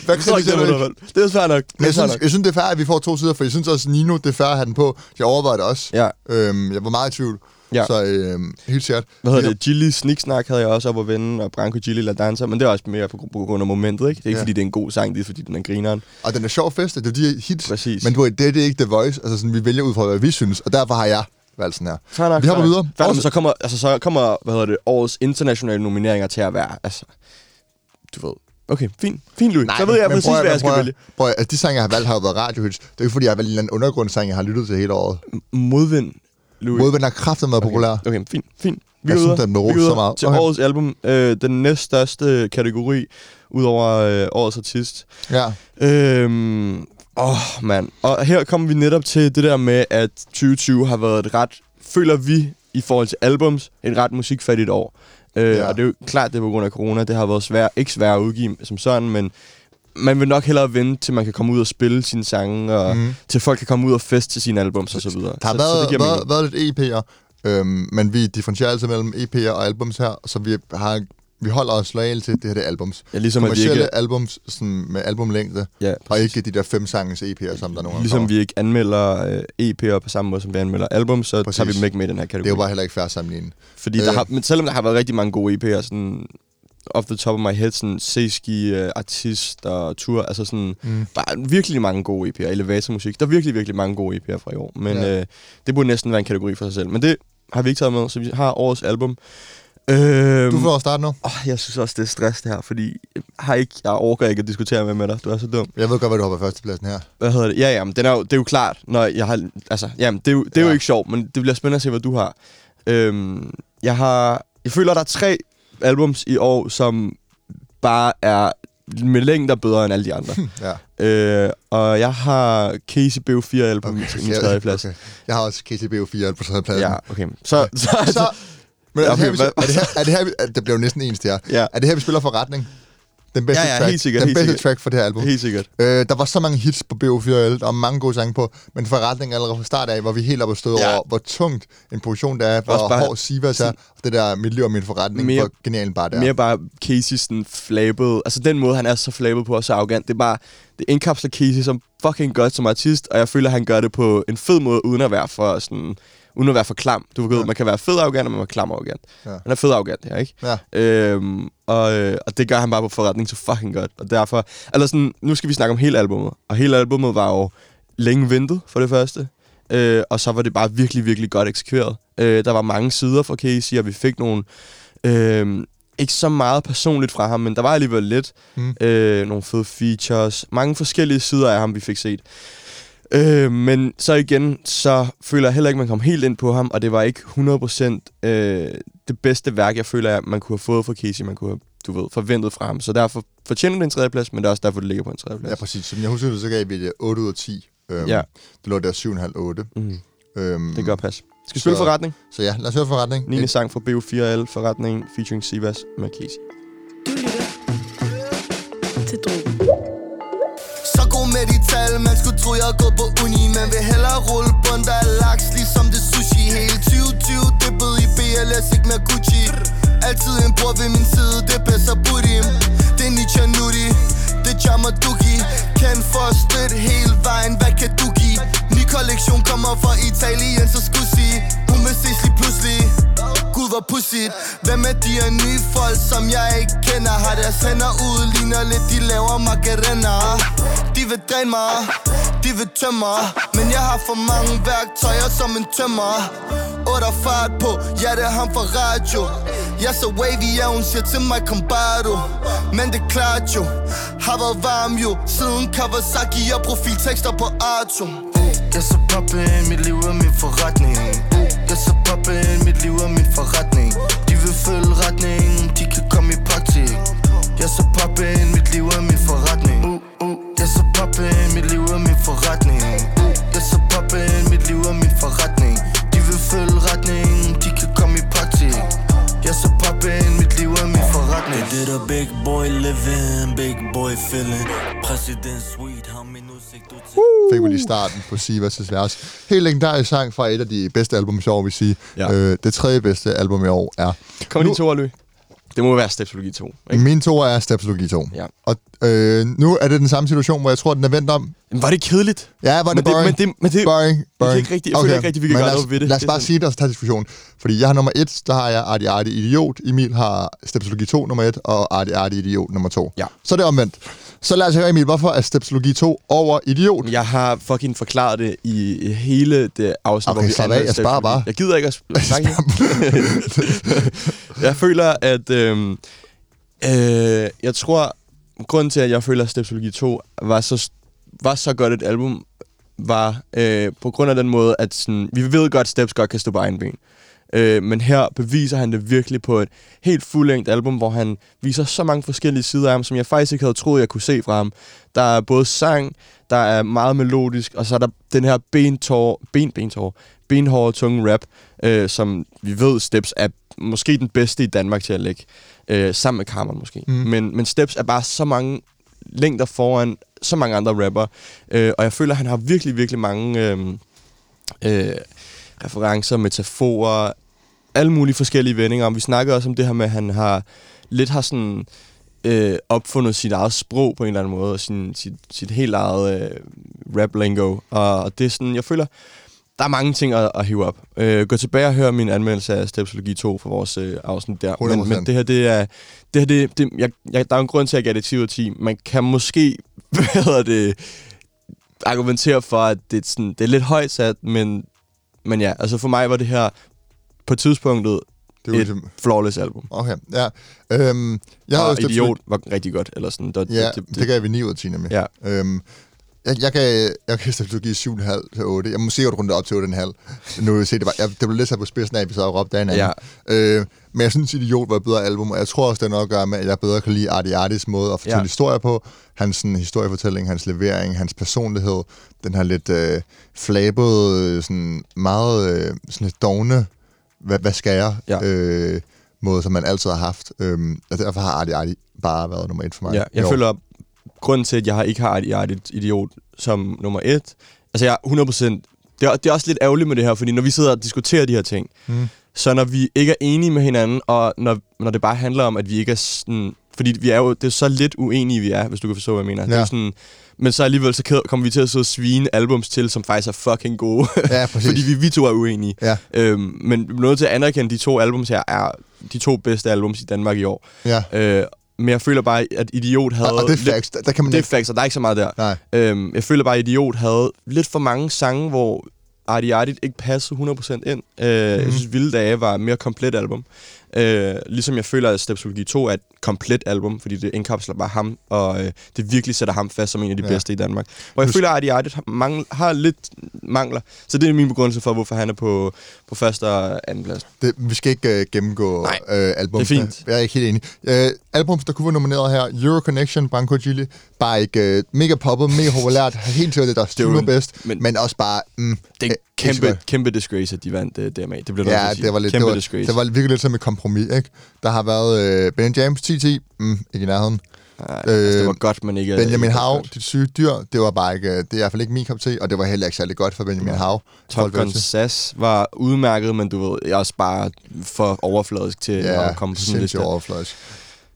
[0.06, 1.64] Hvad forstår ikke, kritiserer det er Det er svært nok.
[1.80, 3.52] Men jeg synes, jeg synes, det er fair, at vi får to sider, for jeg
[3.52, 4.98] synes også, Nino, det er fair at have den på.
[5.20, 5.90] Jeg overvejede det også.
[5.94, 6.10] Ja.
[6.30, 7.40] Øhm, jeg var meget i tvivl.
[7.74, 7.86] Ja.
[7.86, 9.04] Så øhm, helt sikkert.
[9.22, 9.60] Hvad hedder det?
[9.60, 12.66] Gilly Sniksnak havde jeg også op at vende, og Branko Gilly La Dancer, men det
[12.66, 14.20] er også mere på, grund af momentet, ikke?
[14.20, 14.42] Det er ikke, Ja.
[14.42, 16.04] fordi det er en god sang, det er, fordi den er grineren.
[16.24, 17.68] Og den er sjov fest, det er de hits.
[17.68, 18.04] Præcis.
[18.04, 19.22] Men du det, det er ikke The Voice.
[19.24, 21.24] Altså sådan, vi vælger ud fra, hvad vi synes, og derfor har jeg
[21.58, 21.98] valgt sådan her.
[22.08, 22.90] Fair nok, Vi hopper videre.
[22.98, 26.70] Fair så kommer, altså, så kommer, hvad hedder det, årets internationale nomineringer til at være,
[26.84, 27.06] altså,
[28.16, 28.34] du ved,
[28.68, 29.70] okay, fint, fint, Louis.
[29.80, 30.94] så ved jeg præcis, prøv hvad jeg skal prøv vælge.
[31.18, 32.78] Prøv altså, de sange, jeg har valgt, har jo været radiohits.
[32.80, 34.78] Det er ikke, fordi jeg har valgt en eller anden undergrundssang, jeg har lyttet til
[34.78, 35.18] hele året.
[35.54, 36.14] Modvind,
[36.60, 36.80] Louis.
[36.80, 37.90] Modvind har kraftigt været populær.
[37.90, 38.80] Okay, okay fint, fint.
[39.04, 40.18] Vi Jeg synes, den blev så meget.
[40.18, 40.40] Til Okay.
[40.40, 43.06] årets album, øh, den næststørste kategori,
[43.50, 45.06] udover øh, årets artist.
[45.32, 45.46] Ja.
[45.82, 46.86] Øhm,
[47.18, 47.90] åh, mand.
[48.02, 51.50] Og her kommer vi netop til det der med, at 2020 har været et ret,
[51.82, 54.94] føler vi, i forhold til albums, et ret musikfattigt år.
[55.36, 55.68] Øh, Ja.
[55.68, 57.04] Og det er jo klart, det er på grund af corona.
[57.04, 59.32] Det har været svært, ikke svært at udgive som sådan, men
[59.98, 62.98] man vil nok hellere vente, til man kan komme ud og spille sine sange, og
[62.98, 63.14] mm.
[63.28, 65.36] til folk kan komme ud og feste til sine albums og så videre.
[65.42, 67.02] Der har så, været, så det været, været lidt EP'er,
[67.50, 71.02] øhm, men vi differentierer altså mellem EP'er og albums her, så vi, har,
[71.42, 73.04] vi holder os loyale til det her det er albums.
[73.14, 76.88] Ja, ligesom at vi ikke, albums sådan med albumlængde, ja, og ikke de der fem
[76.88, 78.28] sanges EP'er, som der nogle gange ligesom kommer.
[78.28, 81.58] vi ikke anmelder øh, EP'er på samme måde, som vi anmelder album, så Præcis.
[81.58, 82.44] tager vi dem ikke med i den her kategori.
[82.44, 83.52] Det er jo bare heller ikke fair at sammenligne.
[83.78, 84.16] Fordi der Øh.
[84.16, 86.26] har, men selvom der har været rigtig mange gode EP'er, sådan
[86.96, 91.06] off the top of my head, sådan Seski, uh, Artist og Tour, altså sådan, Mm.
[91.16, 94.38] der er virkelig mange gode EP'er, Elevator musik, der er virkelig, virkelig mange gode EP'er
[94.38, 95.20] fra i år, men Ja.
[95.20, 95.26] øh,
[95.68, 97.16] det burde næsten være en kategori for sig selv, men det
[97.54, 99.18] har vi ikke taget med, så vi har årets album.
[99.90, 101.08] Øhm, Du får starte nu.
[101.08, 104.26] åh, jeg synes også, det er stress det her, fordi jeg, har ikke, jeg overgår
[104.26, 105.20] ikke at diskutere med, med dig.
[105.24, 105.68] Du er så dum.
[105.78, 107.00] Jeg ved godt, hvad du på førstepladsen her.
[107.18, 107.58] Hvad hedder det?
[107.58, 109.50] Ja, ja, men den er jo, det er jo klart, når jeg har...
[109.72, 110.74] Altså, jamen, det er jo, det er jo Ja.
[110.74, 112.36] ikke sjovt, men det bliver spændende at se, hvad du har.
[112.88, 114.46] Øhm, jeg har...
[114.64, 115.38] Jeg føler, der er tre
[115.82, 117.16] albums i år, som
[117.82, 118.52] bare er
[119.04, 120.34] med længder bedre end alle de andre.
[121.00, 121.06] Ja.
[121.06, 124.86] øh, og jeg har Casey BO4 album okay, min tredje plads.
[124.86, 124.96] Okay.
[125.28, 126.82] Jeg har også KTBO4 på tredje pladsen.
[126.82, 127.28] Ja, okay.
[127.44, 128.30] Så, så, så, Så,
[128.96, 130.78] men er, det Okay, her, vi, er, det her, er det her, at det bliver
[130.78, 131.38] jo næsten ens det her.
[131.50, 131.68] Ja.
[131.74, 132.68] Er det her, vi spiller forretning?
[133.38, 134.64] Den bedste Ja, ja, track, helt sikkert, Den helt bedste sikkert.
[134.64, 135.24] track for det her album.
[135.24, 135.66] helt sikkert.
[135.80, 138.86] Øh, der var så mange hits på BO4L, der var mange gode sange på, men
[138.86, 140.94] forretningen allerede fra start af, hvor vi helt oppe og stod Ja.
[140.94, 144.36] over, hvor tungt en position det er, hvor bare- hård Sivas er, og det der
[144.36, 146.20] mit liv og min forretning, Mere- hvor genial bare det er.
[146.20, 148.22] Mere bare Casey sådan flabet.
[148.26, 150.08] Altså den måde, han er så flabet på og så arrogant.
[150.08, 150.38] Det er bare,
[150.80, 154.24] det indkapsler Casey som fucking godt som artist, og jeg føler, han gør det på
[154.30, 155.96] en fed måde, uden at være for sådan
[156.38, 157.06] uden at være for klam.
[157.18, 157.46] Du ved, Ja.
[157.46, 159.02] man kan være fed arrogant, og man kan være klam arrogant.
[159.26, 159.30] Ja.
[159.30, 160.34] Han er fed arrogant her, ikke?
[160.44, 160.58] Ja.
[160.80, 163.92] Øhm, og, øh, og det gør han bare på forretning så fucking godt.
[164.00, 166.34] Og derfor, altså sådan, nu skal vi snakke om hele albummet.
[166.50, 167.50] Og hele albummet var jo
[167.98, 169.28] længe ventet, for det første.
[169.72, 171.96] Øh, og så var det bare virkelig, virkelig godt eksekveret.
[172.18, 174.44] Øh, der var mange sider fra Casey, og vi fik nogle...
[175.04, 175.64] Øh,
[176.00, 178.32] ikke så meget personligt fra ham, men der var alligevel lidt.
[178.56, 178.76] Mm.
[178.82, 180.46] Øh, nogle fede features.
[180.52, 182.20] Mange forskellige sider af ham, vi fik set.
[183.12, 186.72] Øh, men så igen, så føler jeg heller ikke, man kom helt ind på ham,
[186.74, 188.72] og det var ikke 100% øh,
[189.08, 191.60] det bedste værk, jeg føler, at man kunne have fået fra Casey, man kunne have,
[191.88, 192.80] du ved, forventet fra ham.
[192.80, 195.18] Så derfor fortjener det en tredjeplads, men det er også derfor, det ligger på en
[195.18, 195.50] tredjeplads.
[195.52, 195.86] Ja, præcis.
[195.86, 197.70] Som jeg husker det, så gav vi det 8 ud af 10.
[197.92, 198.22] Øhm, Ja.
[198.64, 199.80] Det lå der 7,5-8.
[199.82, 199.98] Mm,
[200.38, 201.16] Øhm, det gør pas.
[201.16, 202.14] Skal vi spille forretning?
[202.32, 203.30] Så ja, lad os høre forretning.
[203.30, 203.48] 9.
[203.48, 206.38] sang fra BO4L, forretning featuring Sivas med Casey.
[207.08, 207.12] Du
[209.00, 209.67] lytter til Drogen.
[211.48, 214.84] Med de tal, man skulle tro jeg går på uni Man vil hellere rulle bund,
[214.90, 216.44] der er laks, ligesom det sushi.
[216.58, 219.44] Hele 2020 dippet i BLS, ikke mere Gucci.
[220.08, 222.46] Altid en bror ved min side, det passer bedst Budim
[222.98, 223.88] Det er Nietzsche Nudi
[224.44, 225.36] det er Jammer Duki
[225.80, 228.40] Kendt for at støtte hele vejen, hvad kan du give?
[228.76, 231.57] Ny kollektion kommer fra Italien, så skulle sige.
[231.88, 232.80] Hun ses lige pludselig.
[233.56, 234.34] Gud hvor pudsigt
[234.66, 237.16] Hvem er de her nye folk, som jeg ikke kender?
[237.26, 240.16] Har deres hænder ud, ligner lidt de laver macarena
[240.96, 241.76] De vil dræne mig,
[242.44, 243.22] de vil tømme mig.
[243.58, 246.14] Men jeg har for mange værktøjer som en tømmer.
[246.94, 247.72] 8 fart på,
[248.02, 249.22] ja det er ham fra radio.
[249.86, 252.16] Jeg så wavy, ja hun siger til mig kom bare du.
[252.78, 253.64] Men det klart jo,
[254.26, 258.06] har været varm jo Siden Kawasaki og profiltekster på Arto
[258.74, 260.98] Jeg så poppin', mit liv er min forretning.
[261.70, 263.90] Jeg så poppe ind mit liv og min forretning
[264.28, 266.92] De vil følge retningen, de kan komme i praktik
[267.62, 270.38] Jeg så poppe ind mit liv og min forretning uh, uh.
[270.60, 273.30] Jeg så poppe ind mit liv og min forretning uh.
[273.56, 275.76] Jeg så poppe ind mit liv og min forretning
[276.14, 278.78] De vil følge retningen, de kan komme i praktik
[279.46, 282.66] Jeg så poppe ind mit liv er min forretning Det er det der big boy
[282.86, 284.68] living, big boy feeling
[285.04, 286.17] President sweet, huh?
[286.72, 286.80] Til
[287.54, 289.18] fik vi lige starten på Sivas' vers.
[289.50, 291.96] Helt legendarisk sang fra et af de bedste album i år, vil sige.
[292.18, 292.32] Ja.
[292.34, 294.12] Øh, det tredje bedste album i år er...
[294.50, 295.12] Kommer Nu- to, Løg?
[295.76, 297.04] Det må være Stepsologi 2, ikke?
[297.04, 298.28] Min to er Stepsologi 2.
[298.36, 298.46] Ja.
[298.66, 301.54] Og øh, nu er det den samme situation, hvor jeg tror, den er vendt om.
[301.72, 302.50] Men var det kedeligt?
[302.64, 303.26] Ja, var det Men det- boring?
[303.26, 304.58] men det- men det- boring, boring.
[304.58, 306.08] ikke rigtig- jeg føler ikke rigtig, vi kan Men gøre lad os, noget ved det.
[306.10, 307.26] Lad os Det bare sådan- sige det, og så tage diskussion.
[307.62, 309.80] Fordi jeg har nummer et, der har jeg Arti Arti Idiot.
[309.86, 313.14] Emil har Stepsologi 2 nummer et, og Arti Arti Idiot nummer 2.
[313.18, 313.26] Ja.
[313.44, 313.96] Så er det omvendt.
[314.48, 317.12] Så lad os høre, Emil, hvorfor er Stepsologi 2 over Idiot?
[317.12, 320.96] Jeg har fucking forklaret det i hele det afsnit, Okay, hvor vi slap af, jeg
[320.96, 321.44] sparer bare.
[321.46, 322.50] Jeg gider ikke at snakke.
[324.68, 325.50] jeg føler, at...
[325.50, 325.92] Øhm,
[326.84, 328.16] øh, jeg tror,
[328.68, 330.90] grunden til, at jeg føler, at Stepsologi 2 var så,
[331.44, 332.46] var så godt et album,
[332.98, 336.30] var øh, på grund af den måde, at sådan, vi ved godt, at Steps godt
[336.30, 336.96] kan stå på egen ben.
[337.54, 339.70] Øh, men her beviser han det virkelig på et
[340.04, 343.52] helt fuldlængt album, hvor han viser så mange forskellige sider af ham, som jeg faktisk
[343.52, 344.72] ikke havde troet, jeg kunne se fra ham.
[345.16, 346.16] Der er både sang,
[346.50, 350.16] der er meget melodisk, og så er der den her bentår, ben, bentår,
[350.48, 351.42] benhårde, tunge rap,
[351.84, 355.44] øh, som vi ved, Steps er måske den bedste i Danmark til at lægge,
[355.88, 357.04] øh, sammen med Carmen måske.
[357.08, 357.14] Mm.
[357.14, 358.82] Men, men Steps er bare så mange
[359.26, 361.26] længder foran så mange andre rapper,
[361.72, 363.88] øh, og jeg føler, at han har virkelig, virkelig mange øh,
[364.82, 365.16] øh,
[365.84, 367.32] referencer, metaforer,
[367.96, 369.06] alle mulige forskellige vendinger.
[369.06, 370.64] Og vi snakkede også om det her med, at han har
[371.10, 371.86] lidt har sådan
[372.44, 375.96] øh, opfundet sit eget sprog på en eller anden måde, og sin, sit, sit helt
[375.96, 376.58] eget øh,
[377.18, 377.78] rap lingo.
[377.90, 379.06] Og det er sådan, jeg føler,
[379.80, 380.98] der er mange ting at, at hive op.
[381.18, 384.76] Øh, gå tilbage og hør min anmeldelse af Stepsologi 2 for vores øh, afsnit der.
[384.80, 385.04] Men, 100%.
[385.04, 385.86] men det her, det er...
[386.34, 388.24] Det her, det, det, jeg, jeg, der er en grund til, at jeg gav det
[388.24, 388.72] 10 ud af 10.
[388.80, 389.78] Man kan måske,
[390.44, 391.00] hvad det,
[392.06, 394.84] argumentere for, at det, er sådan, det er lidt højt sat, men,
[395.48, 396.70] men ja, altså for mig var det her
[397.48, 398.20] på tidspunktet
[398.66, 399.84] Det jo et ligesom- flawless album.
[399.90, 400.48] Okay, ja.
[400.92, 403.52] Øhm, jeg har og også stemt- Idiot var rigtig godt, eller sådan.
[403.52, 405.12] Det, Ja, det, det, gav vi 9 ud af 10 nemlig.
[405.12, 405.24] Ja.
[405.46, 405.82] Øhm,
[406.46, 406.82] jeg, jeg kan,
[407.28, 408.92] jeg kan stemt give 7,5 til 8.
[408.92, 410.62] Jeg må sikkert runde det op til 8,5.
[410.62, 412.30] Nu vil jeg se, det, var, jeg, det blev lidt sat på spidsen af, at
[412.30, 413.12] vi så råbte af hinanden.
[413.50, 413.56] Ja.
[413.56, 413.86] Øh,
[414.18, 416.24] men jeg synes, Idiot var et bedre album, og jeg tror også, det har noget
[416.24, 418.44] at gøre med, at jeg bedre kan lide Artie Artis måde at fortælle Ja.
[418.44, 419.04] historier på.
[419.34, 422.04] Hans sådan, historiefortælling, hans levering, hans personlighed,
[422.44, 423.22] den her lidt øh,
[423.56, 426.86] flabede, sådan meget øh, sådan lidt dogne,
[427.40, 428.16] hvad, hvad skal jeg?
[428.28, 428.40] Ja.
[428.44, 429.02] Øh,
[429.42, 430.52] måde, som man altid har haft.
[430.60, 433.14] Øhm, og derfor har Artie Artie bare været nummer et for mig.
[433.14, 433.74] Ja, jeg føler,
[434.42, 437.56] grunden til, at jeg har ikke har er et idiot som nummer et,
[437.94, 440.52] altså jeg er 100%, det er, det er også lidt ærgerligt med det her, fordi
[440.52, 442.28] når vi sidder og diskuterer de her ting, Mm.
[442.56, 445.78] så når vi ikke er enige med hinanden, og når, når det bare handler om,
[445.78, 448.72] at vi ikke er sådan, fordi vi er jo, det er så lidt uenige, vi
[448.72, 449.66] er, hvis du kan forstå, hvad jeg mener.
[449.66, 449.86] Det er Ja.
[449.86, 450.14] sådan,
[450.60, 453.48] men så alligevel så kommer vi til at sidde og svine albums til, som faktisk
[453.48, 454.28] er fucking gode.
[454.50, 454.88] Ja, præcis.
[454.90, 455.96] fordi vi, vi to er uenige.
[456.02, 456.18] Ja.
[456.34, 458.92] Øhm, men nødt til at anerkende, de to albums her er
[459.34, 460.88] de to bedste albums i Danmark i år.
[461.06, 461.24] Ja.
[461.34, 461.64] Øh,
[462.00, 463.52] men jeg føler bare, at Idiot havde...
[463.52, 464.10] Og, og det er lidt- facts.
[464.10, 465.52] Der, der kan man det er facts, og der er ikke så meget der.
[465.58, 465.76] Nej.
[465.94, 469.06] Øhm, jeg føler bare, at Idiot havde lidt for mange sange, hvor
[469.48, 471.06] Artie Artie ikke passede 100% ind.
[471.10, 471.84] Øh, mm.
[471.84, 473.66] Jeg synes, Vilde Dage var et mere komplet album.
[474.16, 478.08] Øh, ligesom jeg føler, at Stepsologi 2 er et komplet album, fordi det indkapsler bare
[478.08, 480.50] ham, og øh, det virkelig sætter ham fast som en af de Ja.
[480.50, 481.06] bedste i Danmark.
[481.34, 483.16] Hvor jeg Husk- føler, at Artie har, mangl- har lidt
[483.64, 484.02] mangler.
[484.28, 485.94] Så det er min begrundelse for, hvorfor han er på,
[486.28, 487.46] på første og anden plads.
[487.62, 489.80] Det, vi skal ikke uh, gennemgå Nej, uh, album.
[489.86, 490.24] det er fint.
[490.28, 490.82] Jeg er ikke helt enig.
[491.32, 494.06] Uh, album, der kunne være nomineret her, Euro Connection, Banco Gilly,
[494.40, 498.04] bare ikke uh, mega poppet, mega populært, helt sikkert det, der er en- bedst, men,
[498.04, 498.62] men- også bare...
[498.78, 501.56] Mm, Det øh, kæmpe, kæmpe disgrace, at de vandt uh, DMA.
[501.56, 503.08] Det bliver Ja, det var lidt, det kæmpe var, disgrace.
[503.08, 504.50] det var virkelig lidt som et kompromis, ikke?
[504.84, 506.48] Der har været uh, Ben James 10-10,
[506.80, 507.60] mm, ikke i nærheden.
[508.00, 509.36] Nej, altså, det var godt, men ikke...
[509.36, 512.02] Benjamin Hav, dit syge dyr, det var bare ikke, øh, det er i hvert fald
[512.02, 514.22] ikke min kop te, og det var heller ikke særlig godt for Benjamin Hav.
[514.50, 517.72] Top Gun SAS var udmærket, men du ved, jeg også bare
[518.04, 520.20] for overfladisk til Ja, at komme på sådan en liste.
[520.20, 520.76] overfladisk.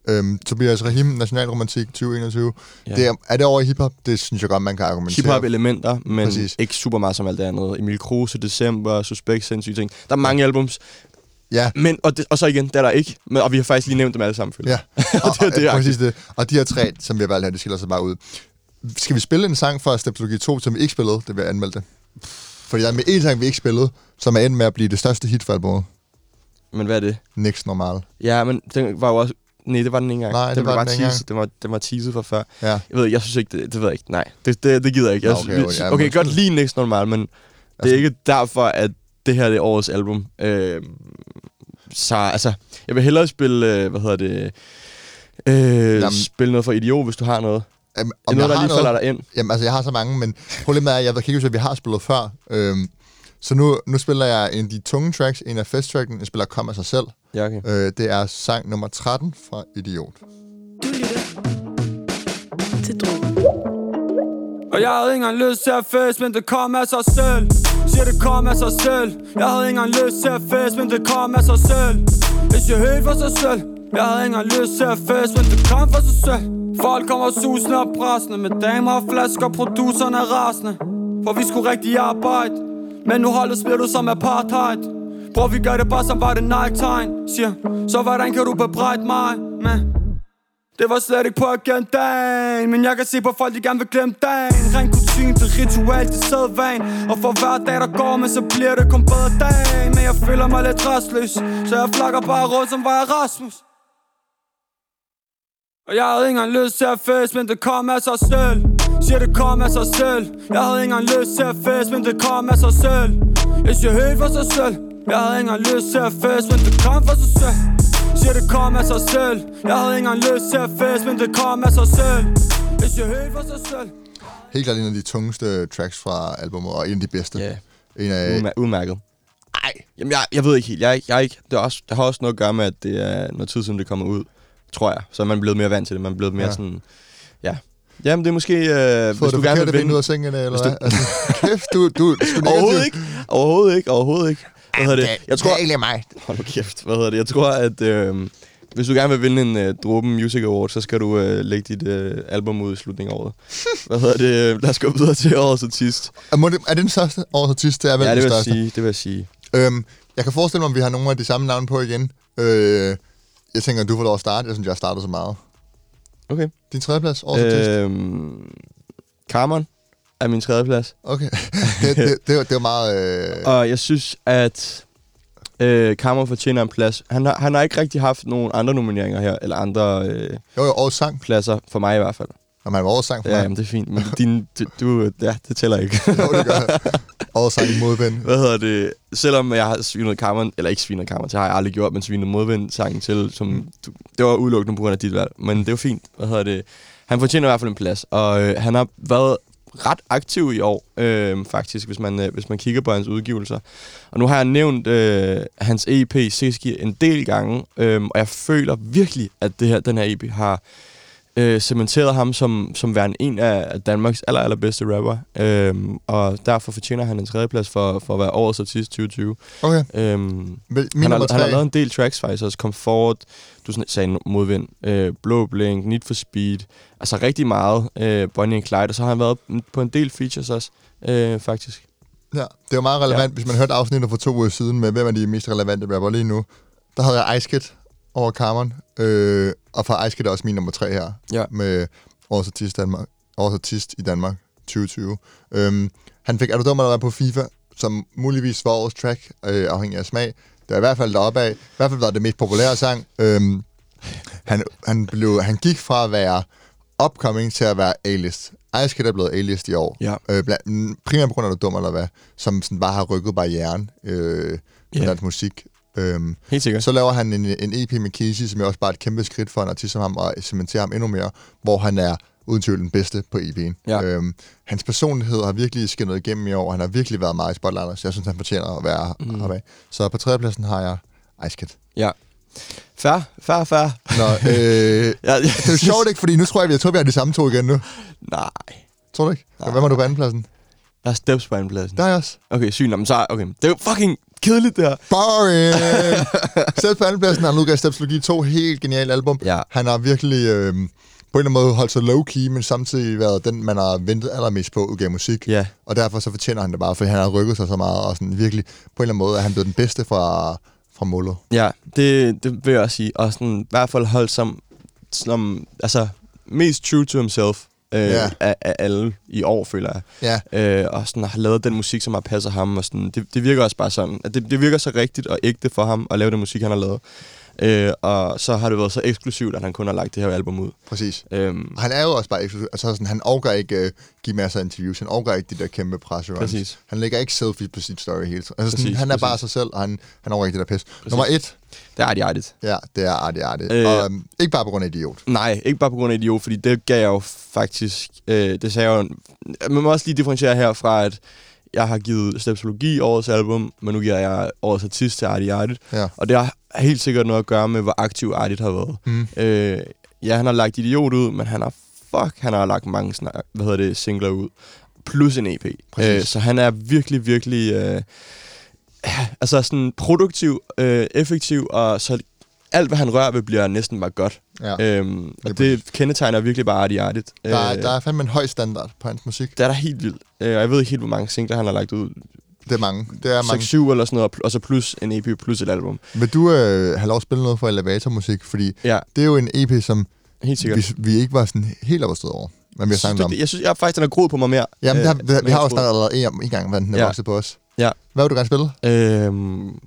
[0.07, 2.53] Øhm, Tobias Rahim, Nationalromantik 2021.
[2.87, 2.95] Ja.
[2.95, 3.93] Det er, er det over i hiphop?
[4.05, 5.15] Det synes jeg godt, man kan argumentere.
[5.15, 6.55] Hip-hop-elementer, men Præcis.
[6.59, 7.79] Ikke super meget som alt det andet.
[7.79, 9.91] Emil Kruse, December, Suspekt, sindssyge ting.
[10.09, 10.79] Der er mange albums,
[11.51, 13.15] Ja, men, og, det, og så igen, der er der ikke.
[13.25, 14.77] Men, og vi har faktisk lige nævnt dem alle sammen, føler ja.
[14.97, 15.21] jeg.
[15.23, 16.13] og det, er det, og, er præcis det.
[16.35, 18.15] Og de her tre, som vi har valgt her, de skiller sig bare ud.
[18.97, 21.21] Skal vi spille en sang fra Stepsologi 2, som vi ikke spillede?
[21.27, 21.83] Det vil jeg anmelde det.
[22.71, 24.89] Fordi der er med en sang, vi ikke spillede, som er endt med at blive
[24.89, 25.83] det største hit for albumet.
[26.73, 27.17] Men hvad er det?
[27.35, 28.01] Next Normal.
[28.21, 29.33] Ja, men den var jo også...
[29.65, 30.33] Nej, det var den ikke engang.
[30.33, 31.27] Nej, det den var bare den teaset.
[31.29, 32.43] Den var, den var teaset fra før.
[32.61, 32.67] Ja.
[32.67, 34.11] Jeg ved, jeg synes ikke, det, det ved jeg ikke.
[34.11, 35.27] Nej, det, det, det gider jeg ikke.
[35.27, 37.27] Jeg, okay, okay, okay, okay, okay godt lige Next Normal, men det
[37.79, 38.91] Altså- er ikke derfor, at
[39.25, 40.25] det her det er årets album.
[40.41, 40.81] Øh,
[41.93, 42.53] så altså,
[42.87, 44.51] jeg vil hellere spille, øh, hvad hedder det,
[45.45, 47.63] øh, Jamen- spille noget for Idiot, hvis du har noget.
[47.95, 49.19] Det er noget, der lige falder dig ind.
[49.37, 50.35] Jamen, altså, jeg har så mange, men
[50.65, 52.29] problemet er, at jeg kan ikke huske, at vi har spillet før.
[52.51, 52.89] Øhm,
[53.41, 56.19] så nu, nu spiller jeg en af de tunge tracks, en af festtracken.
[56.19, 57.03] Jeg spiller Kom af sig selv.
[57.35, 57.61] Ja, okay.
[57.65, 60.13] Øh, det er sang nummer 13 fra Idiot.
[60.83, 61.19] Du lytter
[62.83, 63.37] til Drogen.
[64.73, 67.51] Og jeg havde ikke engang lyst til at fest, men det kom af sig selv.
[67.87, 69.09] Siger det kom af sig selv.
[69.35, 71.97] Jeg havde ikke engang lyst til at fest, men det kom af sig selv.
[72.51, 73.61] Det siger helt for sig selv.
[73.93, 76.43] Jeg havde ikke engang lyst til at fest, men det kom for sig selv.
[76.85, 80.73] Folk kommer susende og pressende Med damer og flasker, producerne er rasende.
[81.23, 82.55] For vi skulle rigtig arbejde.
[83.05, 85.00] Men nu holdet spiller du som apartheid
[85.33, 87.51] Bror vi gør det bare som var det night-time, Siger,
[87.87, 89.79] så hvordan kan du bebrejde mig, man?
[90.79, 93.87] Det var slet ikke på agendaen Men jeg kan se på folk, de gerne vil
[93.87, 94.63] glemme dagen.
[94.75, 98.75] Ren kutume til ritual til sædvan Og for hver dag der går, men så bliver
[98.75, 101.31] det kun bedre dag Men jeg føler mig lidt restløs
[101.69, 103.55] Så jeg flakker bare rundt som var jeg Rasmus.
[105.87, 108.57] Og jeg havde ikke engang lyst til at fest, men det kom af sig selv.
[109.01, 110.23] Siger det kom af sig selv.
[110.49, 113.11] Jeg havde ikke engang lyst til at fest, men det kom af sig selv.
[113.65, 114.90] Jeg siger helt for sig selv.
[115.07, 117.57] Jeg havde ikke engang lyst til at fest, men det kom for sig selv
[118.19, 121.19] Siger det kom af sig selv Jeg havde ikke engang lyst til at fest, men
[121.19, 122.25] det kom af sig selv
[122.81, 123.89] Jeg siger helt for sig selv
[124.53, 127.39] Helt klart en af de tungeste tracks fra albumet, og en af de bedste.
[127.39, 127.55] Ja,
[128.05, 128.97] En af, Udmær- udmærket.
[129.63, 130.81] Nej, jamen jeg, jeg ved ikke helt.
[130.81, 132.65] Jeg, er ikke- jeg ikke, det, er også, det har også noget at gøre med,
[132.65, 134.23] at det er noget tid siden, det kommer ud,
[134.73, 135.01] tror jeg.
[135.11, 136.01] Så er man blevet mere vant til det.
[136.01, 136.51] Man er blevet mere Ja.
[136.51, 136.81] sådan...
[137.43, 137.55] Ja.
[138.05, 138.53] Jamen, det er måske...
[138.57, 139.97] Øh, Fået hvis du det gerne vil ben ud vinde...
[139.97, 140.59] af sengen, eller hvad?
[140.71, 140.97] du- Altså,
[141.47, 142.15] kæft, du, du, du
[142.47, 142.97] Overhovedet ikke.
[143.27, 143.91] Overhovedet ikke.
[143.91, 144.45] Overhovedet ikke.
[144.77, 145.09] Hvad hedder det?
[145.27, 145.49] Jeg tror...
[145.49, 146.03] Det er egentlig mig.
[146.25, 146.83] Hold nu kæft.
[146.83, 147.17] Hvad hedder det?
[147.17, 147.81] Jeg tror, at...
[147.81, 148.27] Øh,
[148.75, 151.75] hvis du gerne vil vinde en uh, Dråben Music Award, så skal du uh, lægge
[151.75, 153.33] dit uh, album ud i slutningen af året.
[153.87, 154.61] Hvad hedder det?
[154.61, 156.11] Lad os gå videre til årets artist.
[156.31, 157.83] Er, må det, er det den største årets artist?
[157.83, 158.65] Det er vel Ja, det vil jeg sige.
[158.65, 159.27] Det vil jeg sige.
[159.55, 159.85] Øhm,
[160.17, 162.11] jeg kan forestille mig, om vi har nogle af de samme navne på igen.
[162.37, 162.97] Øh,
[163.53, 164.47] jeg tænker, at du får lov at starte.
[164.47, 165.35] Jeg synes, jeg har startet så meget.
[166.29, 166.47] Okay.
[166.71, 167.69] Din tredjeplads, årets artist.
[167.69, 168.53] Øhm,
[169.31, 169.67] Carmen
[170.21, 170.95] er min tredje plads.
[171.03, 171.29] Okay.
[171.81, 172.97] det, det, det, var- det var meget...
[173.29, 174.83] Øh, Og jeg synes, at
[175.59, 177.03] Øh, Kammer fortjener en plads.
[177.09, 180.63] Han har, han har ikke rigtig haft nogen andre nomineringer her, eller andre øh, Jo,
[180.65, 181.21] jo, årets sang.
[181.21, 182.27] pladser, for mig i hvert fald.
[182.65, 183.43] Og man var årets sang for Ja, mig.
[183.43, 185.99] jamen, det er fint, men din, du, du, ja, det tæller ikke.
[186.07, 186.77] Jo, det gør
[187.35, 188.13] Årets sang modvind.
[188.17, 188.93] Hvad hedder det?
[189.13, 192.01] Selvom jeg har svinet kammeren, eller ikke svinet kammeren, det har jeg aldrig gjort, men
[192.01, 195.31] svinet modvind sangen til, som, du, det var udelukkende på grund af dit valg.
[195.39, 196.03] Men det var fint.
[196.17, 196.61] Hvad hedder det?
[197.05, 199.37] Han fortjener i hvert fald en plads, og øh, han har været
[199.75, 203.59] ret aktiv i år, øh, faktisk, hvis man, øh, hvis man kigger på hans udgivelser.
[204.11, 208.27] Og nu har jeg nævnt øh, hans EP Siski, en del gange, øh, og jeg
[208.27, 210.61] føler virkelig, at det her, den her EP har
[211.35, 215.17] øh, cementeret ham som, som værende en af Danmarks aller, allerbedste rapper.
[215.37, 219.35] Øhm, og derfor fortjener han en tredjeplads for, for at være årets artist 2020.
[219.61, 219.83] Okay.
[219.93, 220.21] Øhm,
[220.69, 222.55] Min han, har, han har lavet en del tracks faktisk også.
[222.55, 223.17] Comfort,
[223.67, 226.57] du sagde modvind, øh, Blå Blink, Need for Speed.
[226.99, 228.87] Altså rigtig meget øh, Bonnie and Clyde.
[228.89, 229.37] Og så har han været
[229.73, 230.69] på en del features også,
[231.07, 231.85] øh, faktisk.
[232.35, 233.33] Ja, det er jo meget relevant, ja.
[233.33, 236.09] hvis man hørte afsnittet for to uger siden med, hvem er de mest relevante rapper
[236.09, 236.45] lige nu.
[236.97, 237.61] Der havde jeg Ice Kid
[238.13, 241.45] over Cameron, øh, og fra Ice Kid er også min nummer tre her, Ja.
[241.51, 241.87] med
[242.29, 243.07] årets artist, Danmark,
[243.37, 244.35] årets artist i Danmark
[244.67, 245.17] 2020.
[245.51, 245.91] Øhm,
[246.23, 247.41] han fik Er du dum eller hvad på FIFA,
[247.75, 250.25] som muligvis var årets track, øh, afhængig af smag.
[250.69, 251.51] Det er i hvert fald deroppe af.
[251.51, 253.05] I hvert fald var det mest populære sang.
[253.19, 253.63] Øhm,
[254.45, 256.43] han, han, blev, han gik fra at være
[257.05, 258.51] upcoming til at være A-list.
[258.85, 259.97] Ice Kid er blevet A-list i år.
[260.01, 260.15] Ja.
[260.29, 263.03] Øh, blandt, primært på grund af, at du dum eller hvad, som sådan bare har
[263.03, 264.59] rykket barrieren øh,
[264.93, 264.97] Ja.
[264.99, 265.07] yeah.
[265.07, 265.65] dansk musik.
[265.97, 266.83] Øhm, Helt sikkert.
[266.83, 269.49] så laver han en, en EP med Casey, som er også bare et kæmpe skridt
[269.49, 271.29] for en artist som ham, og cementerer ham endnu mere,
[271.63, 272.15] hvor han er
[272.47, 273.73] uden tvivl den bedste på EP'en.
[273.87, 274.01] Ja.
[274.01, 274.33] Øhm,
[274.65, 277.99] hans personlighed har virkelig skinnet igennem i år, han har virkelig været meget i spotlightet,
[277.99, 279.41] så jeg synes, han fortjener at være mm.
[279.41, 279.63] Oppe af.
[279.89, 280.97] Så på tredjepladsen har jeg
[281.47, 281.67] Ice Kid.
[281.97, 282.11] Ja.
[282.97, 283.89] Fær, fær, fær.
[284.17, 286.97] Nå, øh, Ja, det er jo sjovt ikke, fordi nu tror jeg, jeg tror, vi
[286.97, 287.79] har de samme to igen nu.
[288.31, 288.49] Nej.
[289.13, 289.45] Tror du ikke?
[289.59, 289.71] Nej.
[289.71, 290.45] Hvad var du på andenpladsen?
[291.03, 291.97] Jeg har steps på andenpladsen.
[291.97, 292.37] Der er jeg også.
[292.49, 292.89] Okay, sygt.
[292.89, 293.45] Men så, okay.
[293.45, 294.95] Det er jo fucking kedeligt, det her.
[295.09, 295.75] Boring!
[296.79, 299.39] Steps på andenpladsen har han udgavet Stepsologi 2, helt genialt album.
[299.45, 299.61] Ja.
[299.69, 300.73] Han har virkelig øh,
[301.31, 304.31] på en eller anden måde holdt sig low-key, men samtidig været den, man har ventet
[304.33, 305.47] allermest på at udgive musik.
[305.47, 305.65] Ja.
[305.85, 308.15] Og derfor så fortjener han det bare, fordi han har rykket sig så meget, og
[308.15, 310.51] sådan virkelig på en eller anden måde er han blevet den bedste fra,
[310.97, 311.33] fra Molo.
[311.51, 313.11] Ja, det, det vil jeg også sige.
[313.15, 314.59] Og sådan, i hvert fald holdt som,
[315.11, 316.07] som altså,
[316.45, 318.29] mest true to himself øh, Ja.
[318.39, 320.41] af, af alle i år, føler jeg.
[320.53, 322.77] Ja, Øh, og sådan har lavet den musik, som har passet ham.
[322.77, 325.39] Og sådan, det, det virker også bare sådan, at det, det virker så rigtigt og
[325.43, 326.99] ægte for ham at lave den musik, han har lavet.
[327.61, 330.29] Øh, og så har det været så eksklusivt, at han kun har lagt det her
[330.29, 330.71] album ud.
[330.89, 331.25] præcis.
[331.31, 332.67] Øhm, Og han er jo også bare eksklusiv.
[332.73, 333.91] Altså sådan, han overgår ikke øh,
[334.23, 334.99] give masser af interviews.
[334.99, 336.39] Han overgår ikke de der kæmpe presseruns.
[336.39, 336.79] Præcis.
[336.87, 338.55] Han lægger ikke selfie på sit story hele tiden.
[338.57, 339.39] Altså sådan, Præcis, han er bare præcis.
[339.39, 340.85] sig selv, og han, han overgår ikke det der pis.
[341.09, 341.55] Nummer et,
[342.09, 342.55] det er artigt.
[342.63, 343.73] ja, det er Artie Artie.
[343.73, 343.87] Øh.
[343.87, 345.17] Og, um, ikke bare på grund af idiot.
[345.27, 347.19] Nej, ikke bare på grund af idiot, fordi det gav jeg jo
[347.53, 348.09] faktisk...
[348.27, 349.09] Øh, det sagde jeg jo...
[349.69, 351.19] Man må også lige differentiere her fra, at
[351.73, 355.77] jeg har givet Stepsologi årets album, men nu giver jeg årets artist til Artie Artit.
[355.93, 356.07] Ja.
[356.17, 358.95] Og det har helt sikkert noget at gøre med, hvor aktiv Artit har været.
[359.05, 359.27] Mm.
[359.37, 359.79] Øh,
[360.23, 361.73] ja, han har lagt Idiot ud, men han har...
[362.15, 364.49] Fuck, han har lagt mange snak, hvad hedder det, singler ud.
[365.05, 365.65] Plus en EP.
[365.91, 366.09] Præcis.
[366.09, 367.73] Øh, så han er virkelig, virkelig...
[367.73, 368.01] Øh,
[369.41, 372.17] altså sådan produktiv, øh, effektiv, og så
[372.71, 374.39] alt, hvad han rører ved, bliver næsten bare godt.
[374.61, 374.97] Ja.
[374.97, 377.29] Øhm, og det kendetegner virkelig bare Artie Artit.
[377.45, 379.57] Der, er, der er fandme en høj standard på hans musik.
[379.57, 380.21] det er der helt vildt.
[380.41, 382.09] Øh, og jeg ved ikke helt, hvor mange singler han har lagt ud.
[382.63, 383.07] Det er mange.
[383.23, 383.87] Det er mange.
[383.87, 385.99] 6-7 eller sådan noget, og så plus en EP plus et album.
[386.13, 388.43] Vil du øh, have lov at spille noget for elevatormusik?
[388.43, 390.07] Fordi Ja, det er jo en EP, som
[390.43, 390.77] helt sikkert.
[390.97, 392.47] vi, vi ikke var sådan helt overstået over.
[392.77, 393.31] Men vi har snakket om.
[393.31, 394.65] det, jeg synes jeg faktisk, den har groet på mig mere.
[394.81, 396.81] Jamen, det har, øh, det, har- vi har jo snakket allerede en, en gang, hvad
[396.81, 397.05] den er Ja.
[397.05, 397.57] vokset på os.
[397.81, 397.89] Ja.
[398.13, 398.69] Hvad vil du gerne spille?
[398.83, 399.79] Øhm,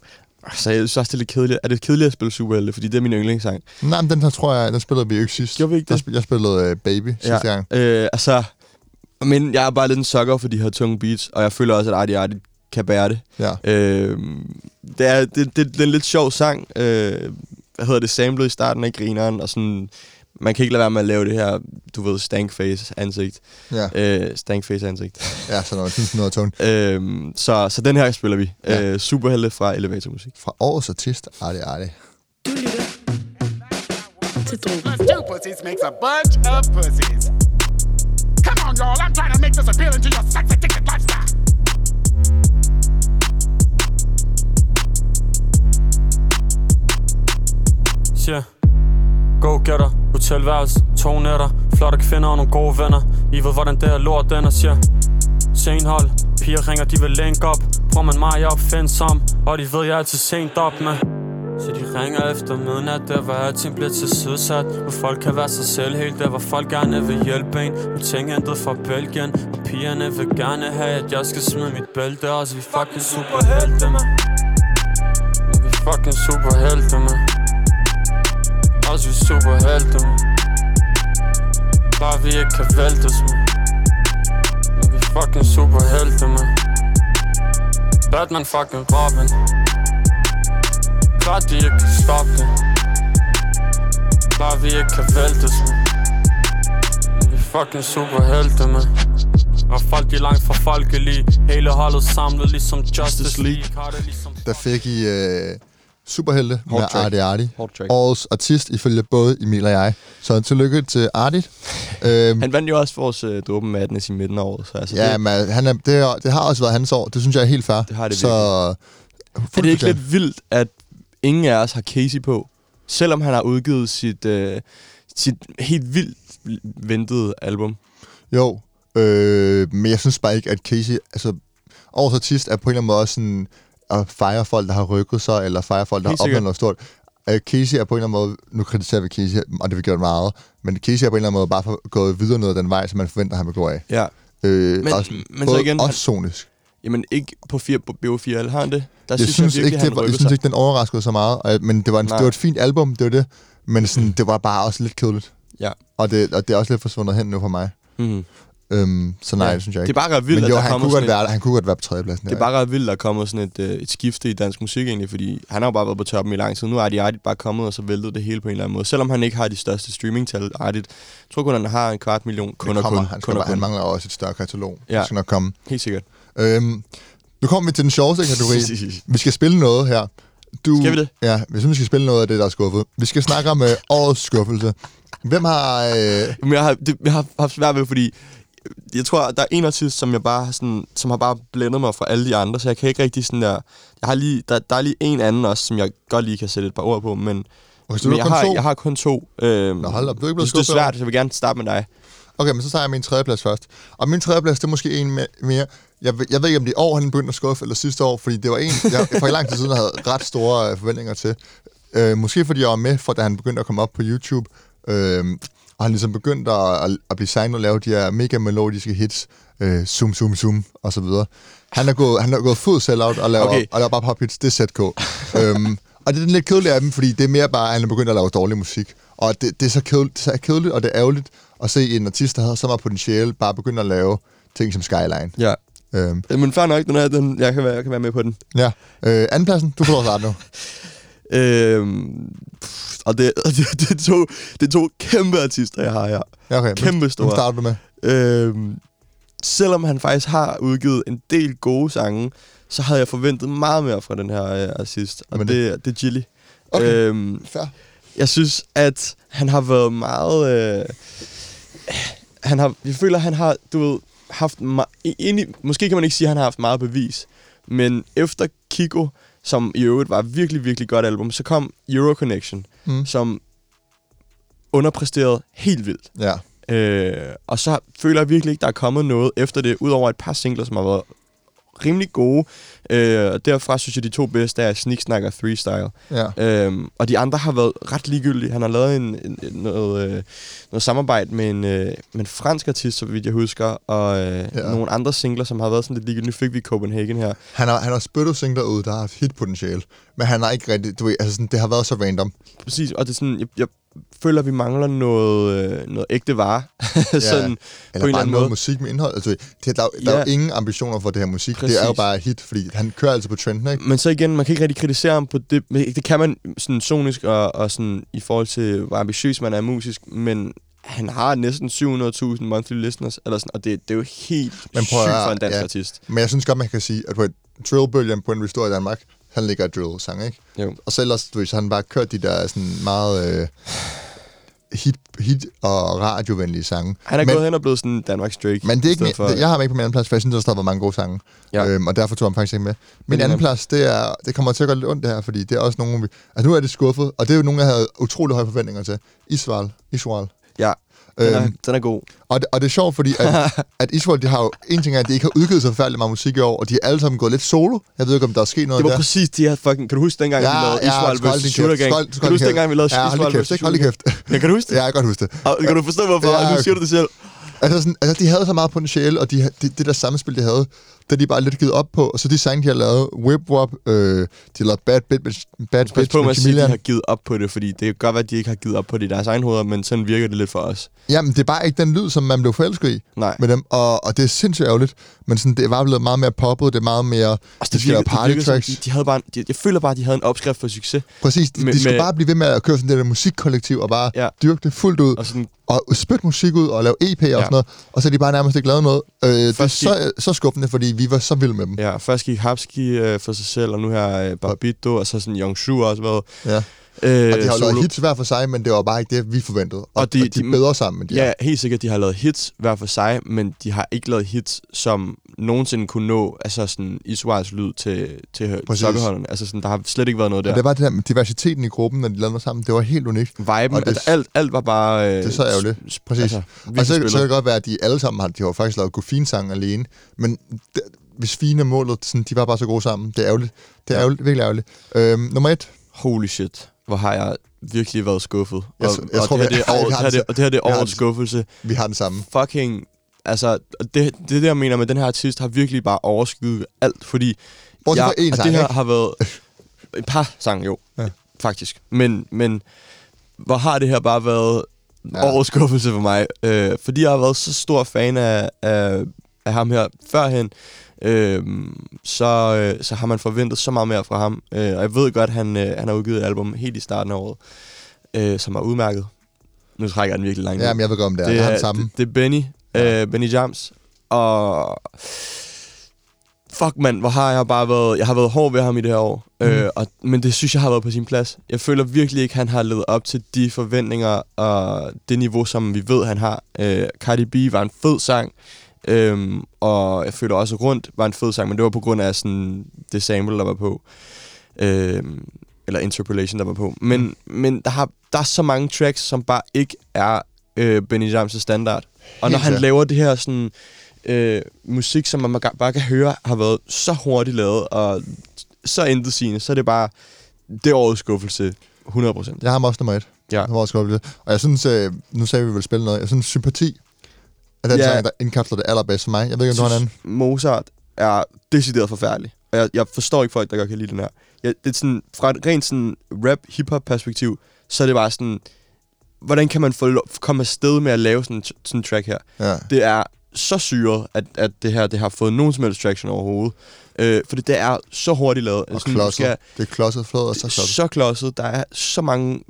[0.42, 1.58] altså, jeg synes også, det er lidt kedeligt.
[1.62, 2.72] Er det kedeligt at spille Superhelte?
[2.72, 3.62] Fordi det er min yndlingssang.
[3.82, 5.56] Nej, men den her tror jeg, den spillede vi jo ikke sidst.
[5.56, 6.04] Gjorde vi ikke det?
[6.06, 7.66] Jeg spillede uh, Baby sidste gang.
[7.70, 8.42] Øh, altså,
[9.20, 11.74] men jeg er bare lidt en sucker for de her tunge beats, og jeg føler
[11.74, 12.40] også, at Artie Artie
[12.72, 13.20] kan bære det.
[13.38, 13.52] Ja.
[13.64, 14.18] Øh,
[14.98, 16.66] det, er, det, det, det er en lidt sjov sang.
[16.76, 17.32] Øh,
[17.74, 18.10] hvad hedder det?
[18.10, 19.90] Samlet i starten af grineren, og sådan...
[20.40, 21.58] Man kan ikke lade være med at lave det her,
[21.96, 23.40] du ved, stankface ansigt.
[23.72, 25.46] Ja, Øh, stankface ansigt.
[25.48, 25.92] ja sådan noget.
[25.92, 26.50] Sådan noget tone.
[26.60, 27.00] Øh,
[27.36, 28.52] så, så den her spiller vi.
[28.64, 28.82] Ja.
[28.82, 30.32] Øh, superhelte fra Elevator Musik.
[30.38, 31.92] Fra årets artist, Artie Artie.
[32.46, 32.70] Du lytter
[34.48, 34.82] til Drogen.
[34.82, 37.24] Plus two pussies makes a bunch of pussies.
[38.46, 39.00] Come on, y'all.
[39.04, 41.30] I'm trying to make this appealing to your sex addicted lifestyle.
[48.26, 48.42] Yeah.
[49.44, 53.00] Go-getter, hotelværelse, to nætter Flotte kvinder og nogle gode venner.
[53.32, 54.76] I ved hvordan det er lort den er, siger
[55.54, 56.08] Senhold,
[56.42, 57.60] piger ringer, de vil link op.
[57.92, 60.96] Bruger man mig, jeg er opfindsom Og de ved, jeg er altid sent op med
[61.62, 65.48] Så de ringer efter midnat Der hvor alting bliver til sødsat Hvor folk kan være
[65.48, 67.72] sig selv helt Der hvor folk gerne vil hjælpe en.
[67.72, 71.88] Nu ting hentet fra Belgien Og pigerne vil gerne have At jeg skal smide mit
[71.94, 72.32] bælte.
[72.32, 74.06] Og så vi fucking superhelte, man
[75.64, 77.43] vi fucking superhelte, man
[78.94, 79.98] også vi superhelte,
[82.00, 83.38] Bare vi ikke kan væltes, man
[84.76, 86.48] Men vi fucking superhelte, man
[88.12, 89.28] Batman fucking Robin.
[91.20, 92.48] Klart de ikke kan stoppe det.
[94.38, 95.76] Bare vi ikke kan væltes, man
[97.16, 98.82] Men vi fucking superhelte, man
[99.70, 103.64] og folk de langt fra folkelige Hele holdet samlet ligesom Justice League.
[104.04, 105.58] Ligesom Der fik I øh,
[106.06, 107.06] Superhelte Hårdt med track.
[107.06, 107.50] Artie Artie.
[107.56, 107.92] Hårdt track.
[107.92, 109.94] Årets artist ifølge både Emil og jeg.
[110.22, 111.42] Så tillykke til Artie.
[112.02, 114.96] Øhm, Han vandt jo også vores øh, Dråben Madness i midten af året, så altså,
[114.96, 117.04] ja, det, men han er, det, er, det har også været hans år.
[117.08, 117.82] Det synes jeg er helt fair.
[117.82, 118.28] Det har det Så
[119.56, 120.68] er det ikke lidt vildt, at
[121.22, 122.48] ingen af os har Casey på,
[122.86, 124.60] selvom han har udgivet sit, øh,
[125.16, 126.18] sit helt vildt
[126.76, 127.76] ventede album?
[128.32, 128.60] Jo,
[128.94, 130.98] øh, men jeg synes bare ikke, at Casey...
[131.12, 131.32] Altså,
[131.92, 133.46] årets artist er på en eller anden måde sådan
[134.00, 136.56] at fejre folk, der har rykket sig, eller fejre folk, der Helt har opnået noget
[136.56, 136.76] stort.
[137.28, 138.36] Øh, Casey er på en eller anden måde...
[138.52, 140.32] Nu kritiserer vi Casey, og det har vi gjort meget.
[140.62, 142.70] Men Casey er på en eller anden måde bare for, gået videre noget af den
[142.70, 143.82] vej, som man forventer, han vil gå af.
[143.90, 144.06] Ja.
[144.42, 146.48] Øh, Men- også, men så både, igen, også sonisk.
[146.84, 148.84] Jamen ikke på, fire, på BO4, eller har han det?
[149.08, 150.32] Der Jeg synes, jeg virkelig, ikke, det var, jeg synes sig.
[150.32, 151.38] ikke, den overraskede så meget.
[151.42, 152.16] Og, men det var, en, Nej.
[152.16, 153.26] det var et fint album, det var det.
[153.66, 155.32] Men sådan, det var bare også lidt kedeligt.
[155.60, 155.70] Ja.
[155.96, 157.70] Og det, og det er også lidt forsvundet hen nu for mig.
[157.98, 158.24] Mhm.
[158.74, 159.54] Øhm, så nej, Ja.
[159.54, 159.98] det synes jeg Det ikke.
[159.98, 161.40] er bare ret vildt, Men at jo, der han kommer kunne, godt et- være, han
[161.40, 162.28] kunne godt være på tredjepladsen.
[162.28, 164.32] Det er bare ret vildt, at der er kommet sådan et, øh, et skifte i
[164.32, 166.66] dansk musik egentlig, fordi han har jo bare været på toppen i lang tid.
[166.68, 168.84] Nu er Artie bare kommet, og så væltet det hele på en eller anden måde.
[168.84, 172.26] Selvom han ikke har de største streamingtal, Artie, jeg tror kun, han har en kvart
[172.26, 173.06] million Det kunder kommer, kun.
[173.06, 174.78] han, kunder bare, han mangler også et større katalog.
[174.90, 174.98] Ja.
[174.98, 175.52] Det skal nok komme.
[175.68, 176.02] Helt sikkert.
[176.38, 176.84] Øhm,
[177.42, 178.58] nu kommer vi til den sjoveste kategori.
[179.12, 180.06] vi skal spille noget her.
[180.66, 181.08] Du, Skal vi det?
[181.22, 182.84] Ja, vi synes, vi skal spille noget af det, der er skuffet.
[182.98, 184.74] Vi skal snakke om øh, årets skuffelse.
[185.22, 185.84] Hvem har...
[185.84, 188.14] Øh, Men jeg har, det, jeg har haft svært ved, fordi
[188.94, 191.94] jeg tror, der er en artist, som jeg bare sådan, som har bare blændet mig
[191.94, 193.52] fra alle de andre, så jeg kan ikke rigtig sådan der...
[194.00, 196.48] Jeg har lige, der, der er lige en anden også, som jeg godt lige kan
[196.48, 197.44] sætte et par ord på, men,
[198.02, 198.54] du men jeg, har, to?
[198.54, 199.28] jeg har kun to.
[199.42, 201.14] Øhm, Nå, hold op, du er ikke blevet synes, det er svært, så jeg vil
[201.14, 201.86] gerne starte med dig.
[202.38, 203.62] okay, men så tager jeg min tredjeplads først.
[203.96, 205.66] Og min tredjeplads, det er måske en me- mere...
[206.02, 208.04] Jeg, ved- jeg ved ikke, om det er år, han begyndte at skuffe, eller sidste
[208.04, 211.14] år, fordi det var en, jeg for lang tid siden havde ret store øh, forventninger
[211.14, 211.34] til.
[211.92, 214.50] Øh, måske fordi jeg var med, for da han begyndte at komme op på YouTube,
[214.88, 215.24] øh,
[215.78, 218.94] og han ligesom begyndte at, at, at blive signet og lave de her mega melodiske
[218.94, 219.26] hits,
[219.60, 221.26] øh, zoom, zoom, zoom, og så videre.
[221.72, 223.64] Han er gået, han er gået fuld sell-out og laver, Okay.
[223.70, 224.80] og laver bare pop hits, det er ZK.
[225.42, 227.72] øhm, og det er den lidt kedelige af dem, fordi det er mere bare, at
[227.74, 228.94] han er begyndt at lave dårlig musik.
[229.16, 231.28] Og det, det er så kedeligt, det er så kedeligt, og det er ærgerligt
[231.62, 234.18] at se en artist, der havde så meget potentiale, bare begynde at lave
[234.56, 235.30] ting som Skyline.
[235.38, 235.54] Ja.
[235.94, 238.22] Øhm, Men fair nok, den her, den, jeg, kan være, jeg kan være med på
[238.22, 238.36] den.
[238.56, 238.70] ja.
[239.02, 240.34] Øh, andenpladsen, du får lov at starte nu.
[241.32, 242.28] Øhm,
[243.04, 244.26] og det, og det, det, er to,
[244.60, 246.22] det er to kæmpe artister, jeg har her.
[246.50, 246.74] Ja, okay.
[246.74, 247.30] Kæmpe store.
[247.30, 247.74] starter du med.
[248.02, 248.76] Øhm,
[249.42, 252.30] selvom han faktisk har udgivet en del gode sange,
[252.68, 255.84] så havde jeg forventet meget mere fra den her øh, artist, og Jamen, det, det,
[255.84, 256.20] det er Gilly.
[256.72, 256.94] Okay.
[256.94, 257.66] Øhm, Fair.
[258.16, 260.78] jeg synes, at han har været meget...
[260.80, 260.86] Øh,
[262.42, 263.98] han har, jeg føler, han har, du ved,
[264.30, 264.58] haft...
[265.18, 267.26] egentlig, måske kan man ikke sige, at han har haft meget bevis,
[267.68, 269.08] men efter Kiko,
[269.44, 273.06] som i øvrigt var et virkelig, virkelig godt album, så kom Euro Connection, Mm.
[273.06, 273.40] som
[274.72, 276.10] underpræsterede helt vildt.
[276.18, 276.32] Ja.
[276.74, 280.16] Øh, og så føler jeg virkelig ikke, der er kommet noget efter det, udover et
[280.16, 281.02] par singler, som har været
[281.84, 282.44] rimelig gode.
[282.90, 285.88] Øh, og derfra synes jeg, de to bedste er Sneaksnack og Three Style.
[286.10, 286.26] Ja.
[286.64, 288.52] Øhm, og de andre har været ret ligegyldige.
[288.52, 290.22] Han har lavet en, en, noget, øh,
[290.72, 294.24] noget samarbejde med en, øh, med en fransk artist, så vidt jeg husker, og øh,
[294.24, 294.40] Ja.
[294.54, 294.70] ja.
[294.70, 296.26] nogle andre singler, som har været sådan lidt ligegyldige.
[296.26, 297.34] Nu fik vi Copenhagen her.
[297.52, 299.82] Han har, han har spyttet singler ud, der har haft hitpotentiale.
[300.16, 300.98] Men han har ikke rigtig...
[300.98, 302.32] Du ved, altså sådan, det har været så random.
[302.64, 303.66] Præcis, og det er sådan, jeg, jeg
[304.22, 306.62] føler, at vi mangler noget, øh, noget ægte vare.
[307.20, 307.56] sådan, Eller
[307.92, 308.48] på en eller bare anden noget måde.
[308.48, 309.14] musik med indhold.
[309.14, 310.32] Altså, det, der, er der er jo Ja.
[310.32, 311.60] ingen ambitioner for det her musik.
[311.60, 311.96] Det er jo Præcis.
[311.96, 313.84] bare hit, fordi han kører altså på trenden, ikke?
[313.84, 315.64] Men så igen, man kan ikke rigtig kritisere ham på det.
[315.70, 319.60] Det kan man sådan sonisk og, og sådan i forhold til, hvor ambitiøs man er
[319.60, 320.52] musisk, men
[320.84, 324.84] han har næsten 700.000 monthly listeners, eller sådan, og det, det er jo helt Men
[324.84, 325.62] sygt prøv for en dansk ja.
[325.62, 326.00] artist.
[326.08, 327.32] Men jeg synes godt, man kan sige, at på et
[327.70, 329.00] drillbølgen på en restore i Danmark,
[329.32, 330.38] han ligger drill sang, ikke?
[330.58, 330.74] Jo.
[330.86, 333.48] Og så ellers, du så han bare kørt de der sådan meget øh,
[334.74, 336.96] hit, hit og radiovenlige sange.
[337.04, 338.60] Han er men, gået hen og blevet sådan Danmarks Drake.
[338.66, 340.20] Men det er ikke for, jeg har ham ikke på min anden plads, for jeg
[340.20, 341.20] synes, der var mange gode sange.
[341.52, 341.66] Ja.
[341.66, 342.74] Øhm, og derfor tog han faktisk ikke med.
[343.06, 345.20] Min Men, anden plads, det, er, det kommer til at gøre lidt ondt det her,
[345.20, 347.60] fordi det er også nogle, altså nu er det skuffet, og det er jo nogle,
[347.60, 348.98] jeg havde utrolig høje forventninger til.
[349.26, 349.72] Israel.
[349.92, 350.28] Israel.
[350.58, 350.72] Ja,
[351.18, 352.00] den er, Øhm, den er god.
[352.28, 353.28] og, det, og det er sjovt, fordi at,
[353.82, 355.98] at Israel, de har jo, en ting er, at de ikke har udgivet så forfærdeligt
[355.98, 357.78] meget musik i år, og de er alle sammen gået lidt solo.
[357.98, 358.96] Jeg ved ikke, om der er sket noget Det var der.
[358.98, 359.88] præcis de her fucking...
[359.88, 361.52] Kan du huske dengang, vi lavede skål din vs.
[361.54, 361.92] Shooter Gang?
[361.92, 363.32] Skål- skål Kan du huske dengang, vi lavede Ja, lige vs.
[363.32, 363.64] kæft, ikke?
[363.64, 364.02] Hold Shooter kæft.
[364.04, 364.16] Gang?
[364.30, 364.76] Ja, kan du huske det?
[364.76, 365.40] Ja, jeg kan godt huske det.
[365.44, 366.28] Og Kan du forstå, hvorfor?
[366.28, 367.08] Ja, Ja, nu siger du det selv.
[367.62, 370.42] Altså, sådan, altså de havde så meget potentiale, og de, de, det der samspil, de
[370.42, 370.66] havde,
[371.10, 372.06] der er de bare lidt givet op på.
[372.08, 374.26] Og så de sange, de har lavet, Whip Wop, øh, de
[374.58, 377.00] har lavet Bad, Bit, med- Bad Pas Bitch på med at sige, de har givet
[377.08, 378.98] op på det, fordi det kan godt være, at de ikke har givet op på
[378.98, 380.88] det i deres egen hoveder, men sådan virker det lidt for os.
[381.08, 383.36] Jamen, det er bare ikke den lyd, som man blev forelsket i Nej.
[383.38, 383.62] med dem.
[383.70, 384.94] Og, og det er sindssygt ærgerligt.
[385.26, 387.30] Men sådan, det var blevet meget mere poppet, det er meget mere...
[387.60, 388.66] Altså, de det virker, det party som, tracks.
[388.66, 391.02] de, de havde bare, de, jeg føler bare, at de havde en opskrift for succes.
[391.22, 393.04] Præcis, de, med- de skulle med- bare blive ved med at køre sådan det der
[393.04, 394.28] musikkollektiv og bare Ja.
[394.42, 395.16] dyrke det fuldt ud.
[395.16, 397.34] Og sådan, og spytte musik ud og lave EP og Ja.
[397.36, 397.66] sådan noget.
[397.92, 399.02] Og så er de bare nærmest ikke lavet noget.
[399.24, 401.74] Øh, det er så, så skuffende, fordi vi var så vilde med dem.
[401.78, 405.20] ja, først gik Hapski øh, for sig selv, og nu her øh, Barbito, og så
[405.20, 406.22] sådan Young Shu også været.
[406.46, 406.62] Ja.
[407.02, 409.16] Øh, Og de har jo lavet hits hver for sig, men det var bare ikke
[409.16, 409.80] det, vi forventede.
[409.82, 411.32] Og, og, de- og de, de- er bedre sammen, end de Ja, er.
[411.40, 414.60] helt sikkert, de har lavet hits hver for sig, men de har ikke lavet hits,
[414.72, 419.30] som nogensinde kunne nå altså sådan Israels lyd til, til sokkeholderne.
[419.30, 420.54] Altså sådan, der har slet ikke været noget Og der.
[420.54, 422.62] det var det der med diversiteten i gruppen, når de lavede noget sammen.
[422.62, 423.38] Det var helt unikt.
[423.38, 425.08] Viben, og det- altså, alt, alt var bare...
[425.10, 425.78] Øh, Det er så ærgerligt.
[426.06, 426.22] Præcis.
[426.22, 426.42] Altså, og
[426.86, 427.22] så, så kan spillet.
[427.22, 429.84] det godt være, at de alle sammen har, de har faktisk lavet Goffin sang alene.
[430.18, 430.38] Men
[430.74, 430.82] det,
[431.18, 433.10] hvis fine er målet, sådan, de var bare så gode sammen.
[433.10, 433.52] Det er ærgerligt.
[433.88, 434.66] Det er ærgerligt, virkelig ærgerligt.
[434.94, 435.68] Øhm, nummer et.
[435.92, 438.62] Holy shit, hvor har jeg virkelig været skuffet.
[438.80, 440.42] Jeg og, tror- jeg og, tror, det, her, vi- det, er det, her, og det
[440.44, 441.44] her det vi er har årets den- skuffelse.
[441.62, 442.24] Vi har den samme.
[442.32, 442.86] Fucking...
[443.24, 446.66] Altså, det, det er det, jeg mener med, den her artist har virkelig bare overskygget
[446.80, 447.34] alt, fordi...
[447.84, 448.74] Bortset fra én og sang, det her ikke?
[448.74, 449.14] har været...
[449.96, 450.78] Et par sange, jo.
[450.98, 451.08] Ja.
[451.40, 451.76] Faktisk.
[451.90, 452.62] Men, men
[453.36, 454.64] hvor har det her bare været
[455.14, 455.18] Ja.
[455.18, 455.32] ja.
[455.32, 456.26] årets skuffelse for mig.
[456.42, 459.04] Øh, fordi jeg har været så stor fan af, af,
[459.44, 460.50] af ham her førhen,
[461.02, 461.42] øh,
[462.04, 462.24] så,
[462.76, 464.42] øh, så har man forventet så meget mere fra ham.
[464.52, 466.80] Øh, og jeg ved godt, at han, øh, han har udgivet et album helt i
[466.80, 467.36] starten af året,
[468.14, 469.06] øh, som er udmærket.
[469.78, 470.62] Nu trækker jeg den virkelig langt.
[470.62, 471.28] Ja, men jeg ved godt, om det er.
[471.30, 471.82] Det, det, er den samme.
[471.82, 472.42] det, det er Benny,
[472.74, 473.02] Ja.
[473.02, 473.72] øh, Benny Jams.
[474.08, 474.76] Og
[476.52, 478.90] fuck mand, hvor har jeg bare været, jeg har været hård ved ham i det
[478.90, 479.24] her år.
[479.40, 479.46] Mm.
[479.46, 481.38] Øh, og, men det synes jeg har været på sin plads.
[481.50, 485.74] Jeg føler virkelig ikke, han har levet op til de forventninger og det niveau, som
[485.74, 486.42] vi ved, han har.
[486.58, 488.32] Øh, Cardi B var en fed sang,
[488.88, 492.02] øhm, og jeg føler også rundt var en fed sang, men det var på grund
[492.02, 493.82] af sådan, det sample, der var på.
[494.58, 495.28] Øhm,
[495.66, 496.74] eller interpolation, der var på.
[496.80, 500.20] Men, men der, har, der er så mange tracks, som bare ikke er
[500.56, 501.84] øh, Benny James' standard.
[502.20, 503.50] Og når Helt han laver det her sådan
[504.04, 508.02] øh, musik, som man bare kan høre, har været så hurtigt lavet, og
[508.64, 509.88] så intetsigende, så er det bare,
[510.64, 511.54] det er årets skuffelse,
[511.88, 511.94] 100%.
[512.42, 513.08] Jeg har ham også nummer et.
[513.32, 513.40] Ja.
[513.40, 514.04] Jeg var også lidt.
[514.24, 516.00] Og jeg synes, øh, nu sagde vi, ville spille noget.
[516.00, 516.76] Jeg synes, sympati
[517.64, 517.92] er den Ja.
[517.92, 519.30] sang, der indkapsler det allerbedst for mig.
[519.30, 520.18] Jeg ved ikke, om du har en anden.
[520.18, 522.32] Mozart er decideret forfærdelig.
[522.52, 524.08] Og jeg, jeg forstår ikke folk, der godt kan lide den her.
[524.42, 527.38] Jeg, det er sådan, fra et rent sådan rap, hip-hop perspektiv,
[527.68, 528.40] så er det bare sådan,
[529.20, 532.18] hvordan kan man få komme afsted med at lave sådan, sådan en track her?
[532.40, 532.56] Ja.
[532.70, 533.02] Det er
[533.34, 536.52] så syret, at, at det her det har fået nogen som helst traction overhovedet.
[536.98, 538.60] Øh, fordi det er så hurtigt lavet.
[538.64, 539.14] Og du klodset.
[539.14, 540.68] skal- Det er klodset flot og så klodset.
[540.74, 541.36] så klodset.
[541.36, 542.44] Der er så mange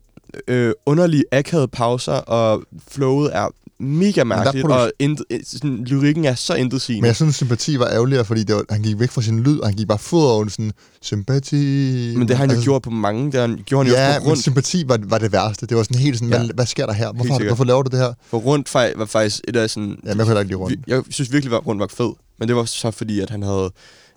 [0.48, 3.48] øh, underlige akavede pauser, og flowet er
[3.80, 7.00] mega mærkeligt, og intet, øh, sådan, lyrikken er så intetsigende.
[7.02, 9.58] Men jeg synes, sympati var ærgerligere, fordi det var, han gik væk fra sin lyd,
[9.58, 10.72] og han gik bare fod over sådan,
[11.02, 11.56] sympati...
[12.16, 13.24] Men det har han jo gjort på mange.
[13.26, 14.42] Det har han, gjorde han jo Ja, også på men rundt.
[14.42, 15.66] sympati var, var det værste.
[15.66, 16.38] Det var sådan helt sådan, Ja.
[16.38, 17.12] hvad, hvad sker der her?
[17.12, 18.12] Hvorfor, har hvorfor laver du det her?
[18.30, 19.98] For rundt var faktisk et af sådan...
[20.04, 20.78] Ja, men jeg kunne ikke lide rundt.
[20.86, 22.12] Jeg synes virkelig, at rundt var fed.
[22.38, 23.70] Men det var så fordi, at han havde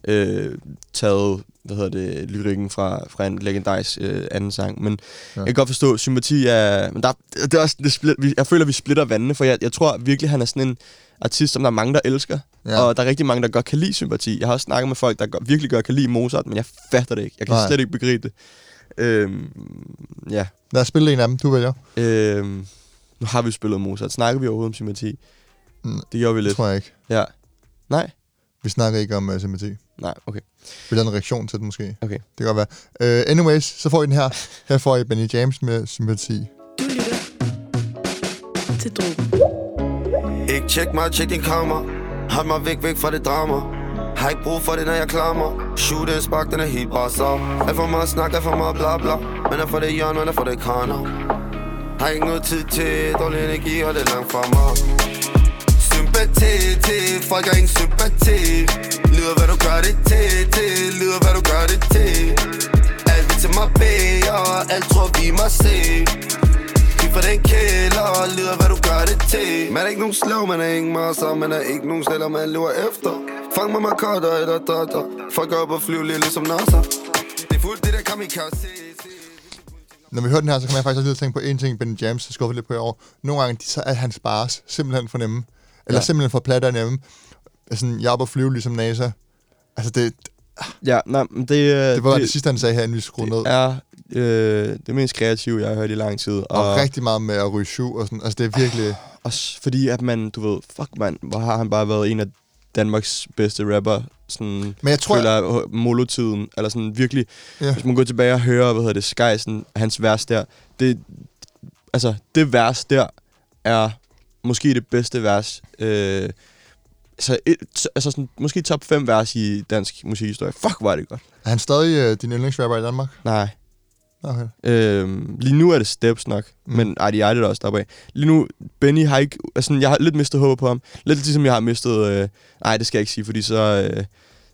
[0.08, 0.58] øh,
[0.94, 4.84] taget hvad hedder det, lyrikken fra, fra en legendarisk øh, anden sang.
[4.84, 5.00] Men
[5.36, 5.40] ja.
[5.42, 6.92] jeg kan godt forstå, sympati er...
[6.92, 9.72] Men der, det er også, det split, jeg føler, vi splitter vandene, for jeg, jeg
[9.74, 10.78] tror virkelig, han er sådan en
[11.22, 12.40] artist, som der er mange, der elsker.
[12.66, 12.80] Ja.
[12.82, 14.40] Og der er rigtig mange, der godt kan lide sympati.
[14.40, 16.66] Jeg har også snakket med folk, der godt, virkelig godt kan lide Mozart, men jeg
[16.92, 17.36] fatter det ikke.
[17.40, 17.68] Jeg kan Nej.
[17.68, 18.32] Slet ikke begribe det.
[18.98, 19.48] Øhm,
[20.30, 20.48] ja.
[20.72, 21.74] Lad os spille en af dem, du vælger.
[21.98, 22.66] Øhm,
[23.20, 24.12] nu har vi spillet Mozart.
[24.12, 25.20] Snakker vi overhovedet om sympati?
[25.84, 26.56] Mm, Det gjorde vi Det lidt.
[26.56, 26.92] tror jeg ikke.
[27.10, 27.24] Ja.
[27.90, 28.10] Nej?
[28.64, 29.76] Vi snakker ikke om uh, sympati.
[30.02, 30.40] Nej, okay.
[30.90, 31.96] Vi lavede en reaktion til den måske.
[32.02, 32.14] Okay.
[32.14, 32.58] Det kan godt
[33.00, 33.22] være.
[33.24, 34.30] Uh, anyways, så får I den her.
[34.68, 36.46] Her får I Benny James med sympati.
[36.80, 37.16] Du lytter
[38.80, 39.18] til Drogen.
[40.50, 41.80] Ikke tjek mig, tjek din kammer
[42.30, 43.60] Hold mig væk, væk fra det drama
[44.16, 47.10] Har ikke brug for det, når jeg klammer Shoot en spark, den er helt bare
[47.10, 47.26] så
[47.70, 49.16] Er for meget snak, er for meget bla bla
[49.52, 51.00] Men er for det hjørne, men er for det kraner
[52.00, 55.37] Har ikke noget tid til dårlig energi, og det er langt fra mig
[55.98, 56.54] Sympati.
[56.88, 58.40] Til, folk har ingen sympati.
[59.16, 60.74] Lyder hvad du gør det til, til.
[61.02, 62.16] Lyder hvad du gør det til.
[63.14, 65.76] Alt vi til mig beder, og alt tror vi må se.
[67.02, 69.72] Vi for den kælder, lyder hvad du gør det til.
[69.74, 72.50] Man er ikke nogen slav, man er ingen masser Man er ikke nogen sletter, man
[72.50, 73.12] lever efter.
[73.56, 75.04] Fang mig med cutter eller dotter
[75.36, 76.78] Folk går op og flyver lige ligesom NASA
[77.50, 78.68] Det er fuldt det der kamikaze.
[80.12, 81.80] Når vi hører den her, så kan man faktisk også lige tænke på en ting,
[81.80, 83.02] Ben James har skuffet lidt på i år.
[83.24, 85.44] Nogle gange, de- så er hans bars simpelthen for nemme.
[85.88, 86.04] Eller ja.
[86.06, 86.98] Simpelthen for platte og nemme.
[87.72, 89.10] Sådan, jeg er og flyve ligesom NASA.
[89.78, 90.14] Altså, det,
[90.86, 93.02] Ja, nej, men det, øh, det var det, det sidste, han sagde her, inden vi
[93.02, 93.38] skruede ned.
[93.38, 93.76] det er
[94.16, 96.34] øh, det mest kreative, jeg har hørt i lang tid.
[96.34, 98.22] Og, og rigtig meget med at ryge syv og sådan.
[98.24, 98.96] Altså, det er virkelig...
[99.24, 102.26] Også fordi, at man, du ved, fuck man, hvor har han bare været en af
[102.76, 104.48] Danmarks bedste rapper, sådan,
[104.82, 107.26] Men jeg tror- føler jeg, molotiden, eller sådan virkelig,
[107.62, 107.74] Ja.
[107.74, 110.46] hvis man går tilbage og hører, hvad hedder det, Skysen, hans vers der,
[110.80, 111.00] det,
[111.94, 113.08] altså, det vers der
[113.64, 113.90] er
[114.48, 116.30] måske det bedste vers, øh,
[117.18, 120.52] altså, et, altså sådan, måske top 5 vers i dansk musikhistorie.
[120.52, 121.22] Fuck, er det godt.
[121.46, 123.08] Er han stadig øh, din yndlingsrapper i Danmark?
[123.26, 123.48] Nej.
[124.24, 124.48] Okay.
[124.64, 126.74] Øhm, lige nu er det Steps nok, Mm.
[126.74, 127.86] men ej, de er det også deroppe af.
[128.14, 128.48] Lige nu,
[128.80, 129.38] Benny har ikke...
[129.56, 130.82] Altså, jeg har lidt mistet håb på ham.
[131.06, 132.06] Lidt ligesom jeg har mistet...
[132.06, 132.28] Øh,
[132.64, 134.04] nej, det skal jeg ikke sige, fordi så, øh,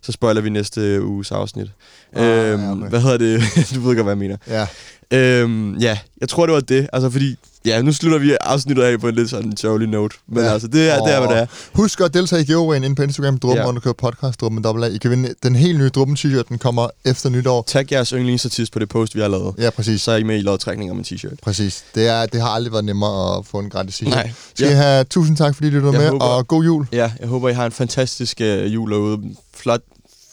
[0.02, 1.70] så spoiler vi næste uges afsnit.
[2.16, 2.88] Ah, øhm, ja, okay.
[2.88, 3.42] Hvad hedder det?
[3.74, 4.36] du ved godt, hvad jeg mener.
[4.48, 4.66] Ja.
[5.10, 6.88] Øhm, ja, jeg tror, det var det.
[6.92, 7.36] Altså, fordi...
[7.66, 10.16] Ja, nu slutter vi afsnittet af på en lidt sådan sjovlig note.
[10.28, 10.52] Men Ja.
[10.52, 11.46] altså, det er, det er, hvad det er.
[11.74, 13.62] Husk at deltage i giveawayen inde på Instagram, Druppen, ja.
[13.62, 13.68] Ja.
[13.68, 14.88] underkører podcast, Druppen med dobbelt A.
[14.88, 17.64] I kan vinde den helt nye Druppen t-shirt, den kommer efter nytår.
[17.66, 19.54] Tag jeres yndlingsartist på det post, vi har lavet.
[19.58, 20.02] Ja, præcis.
[20.02, 21.34] Så er I med i lodtrækning om en t-shirt.
[21.42, 21.84] Præcis.
[21.94, 24.08] Det, er, det har aldrig været nemmere at få en gratis t-shirt.
[24.10, 24.30] Nej.
[24.54, 24.74] Skal Ja.
[24.74, 26.86] have tusind tak, fordi I lyttede med, håber- og god jul.
[26.92, 29.20] Ja, jeg håber, I har en fantastisk øh, jul derude.
[29.56, 29.80] Flot,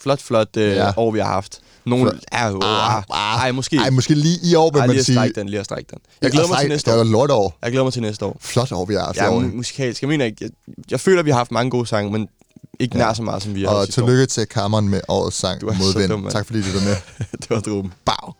[0.02, 0.90] flot, flot øh, ja.
[0.96, 1.58] år, vi har haft.
[1.86, 2.12] Nogle...
[2.32, 3.40] Ja, jo, Ah, ah, ah.
[3.42, 3.76] ej, måske.
[3.76, 5.32] Ej, måske lige i år, vil Ej, man lige at sige.
[5.34, 5.98] den, lige at strække den.
[6.22, 7.04] Jeg glæder mig til næste Det er år.
[7.04, 7.58] jo lort år.
[7.62, 8.36] Jeg glæder mig til næste år.
[8.40, 9.36] Flot år, vi har haft i Jeg år.
[9.40, 10.02] er musikalsk.
[10.02, 10.36] Jeg mener ikke...
[10.40, 10.50] Jeg,
[10.90, 12.28] jeg føler, vi har haft mange gode sange, men
[12.80, 13.04] ikke Ja.
[13.04, 14.06] nær så meget, som vi har Og sidste år.
[14.06, 16.10] tillykke til Cameron med årets sang Du er så Modvind.
[16.10, 16.32] dum, mand.
[16.32, 16.96] tak fordi I lyttede med.
[17.40, 17.92] det var dråben.
[18.04, 18.32] Bow.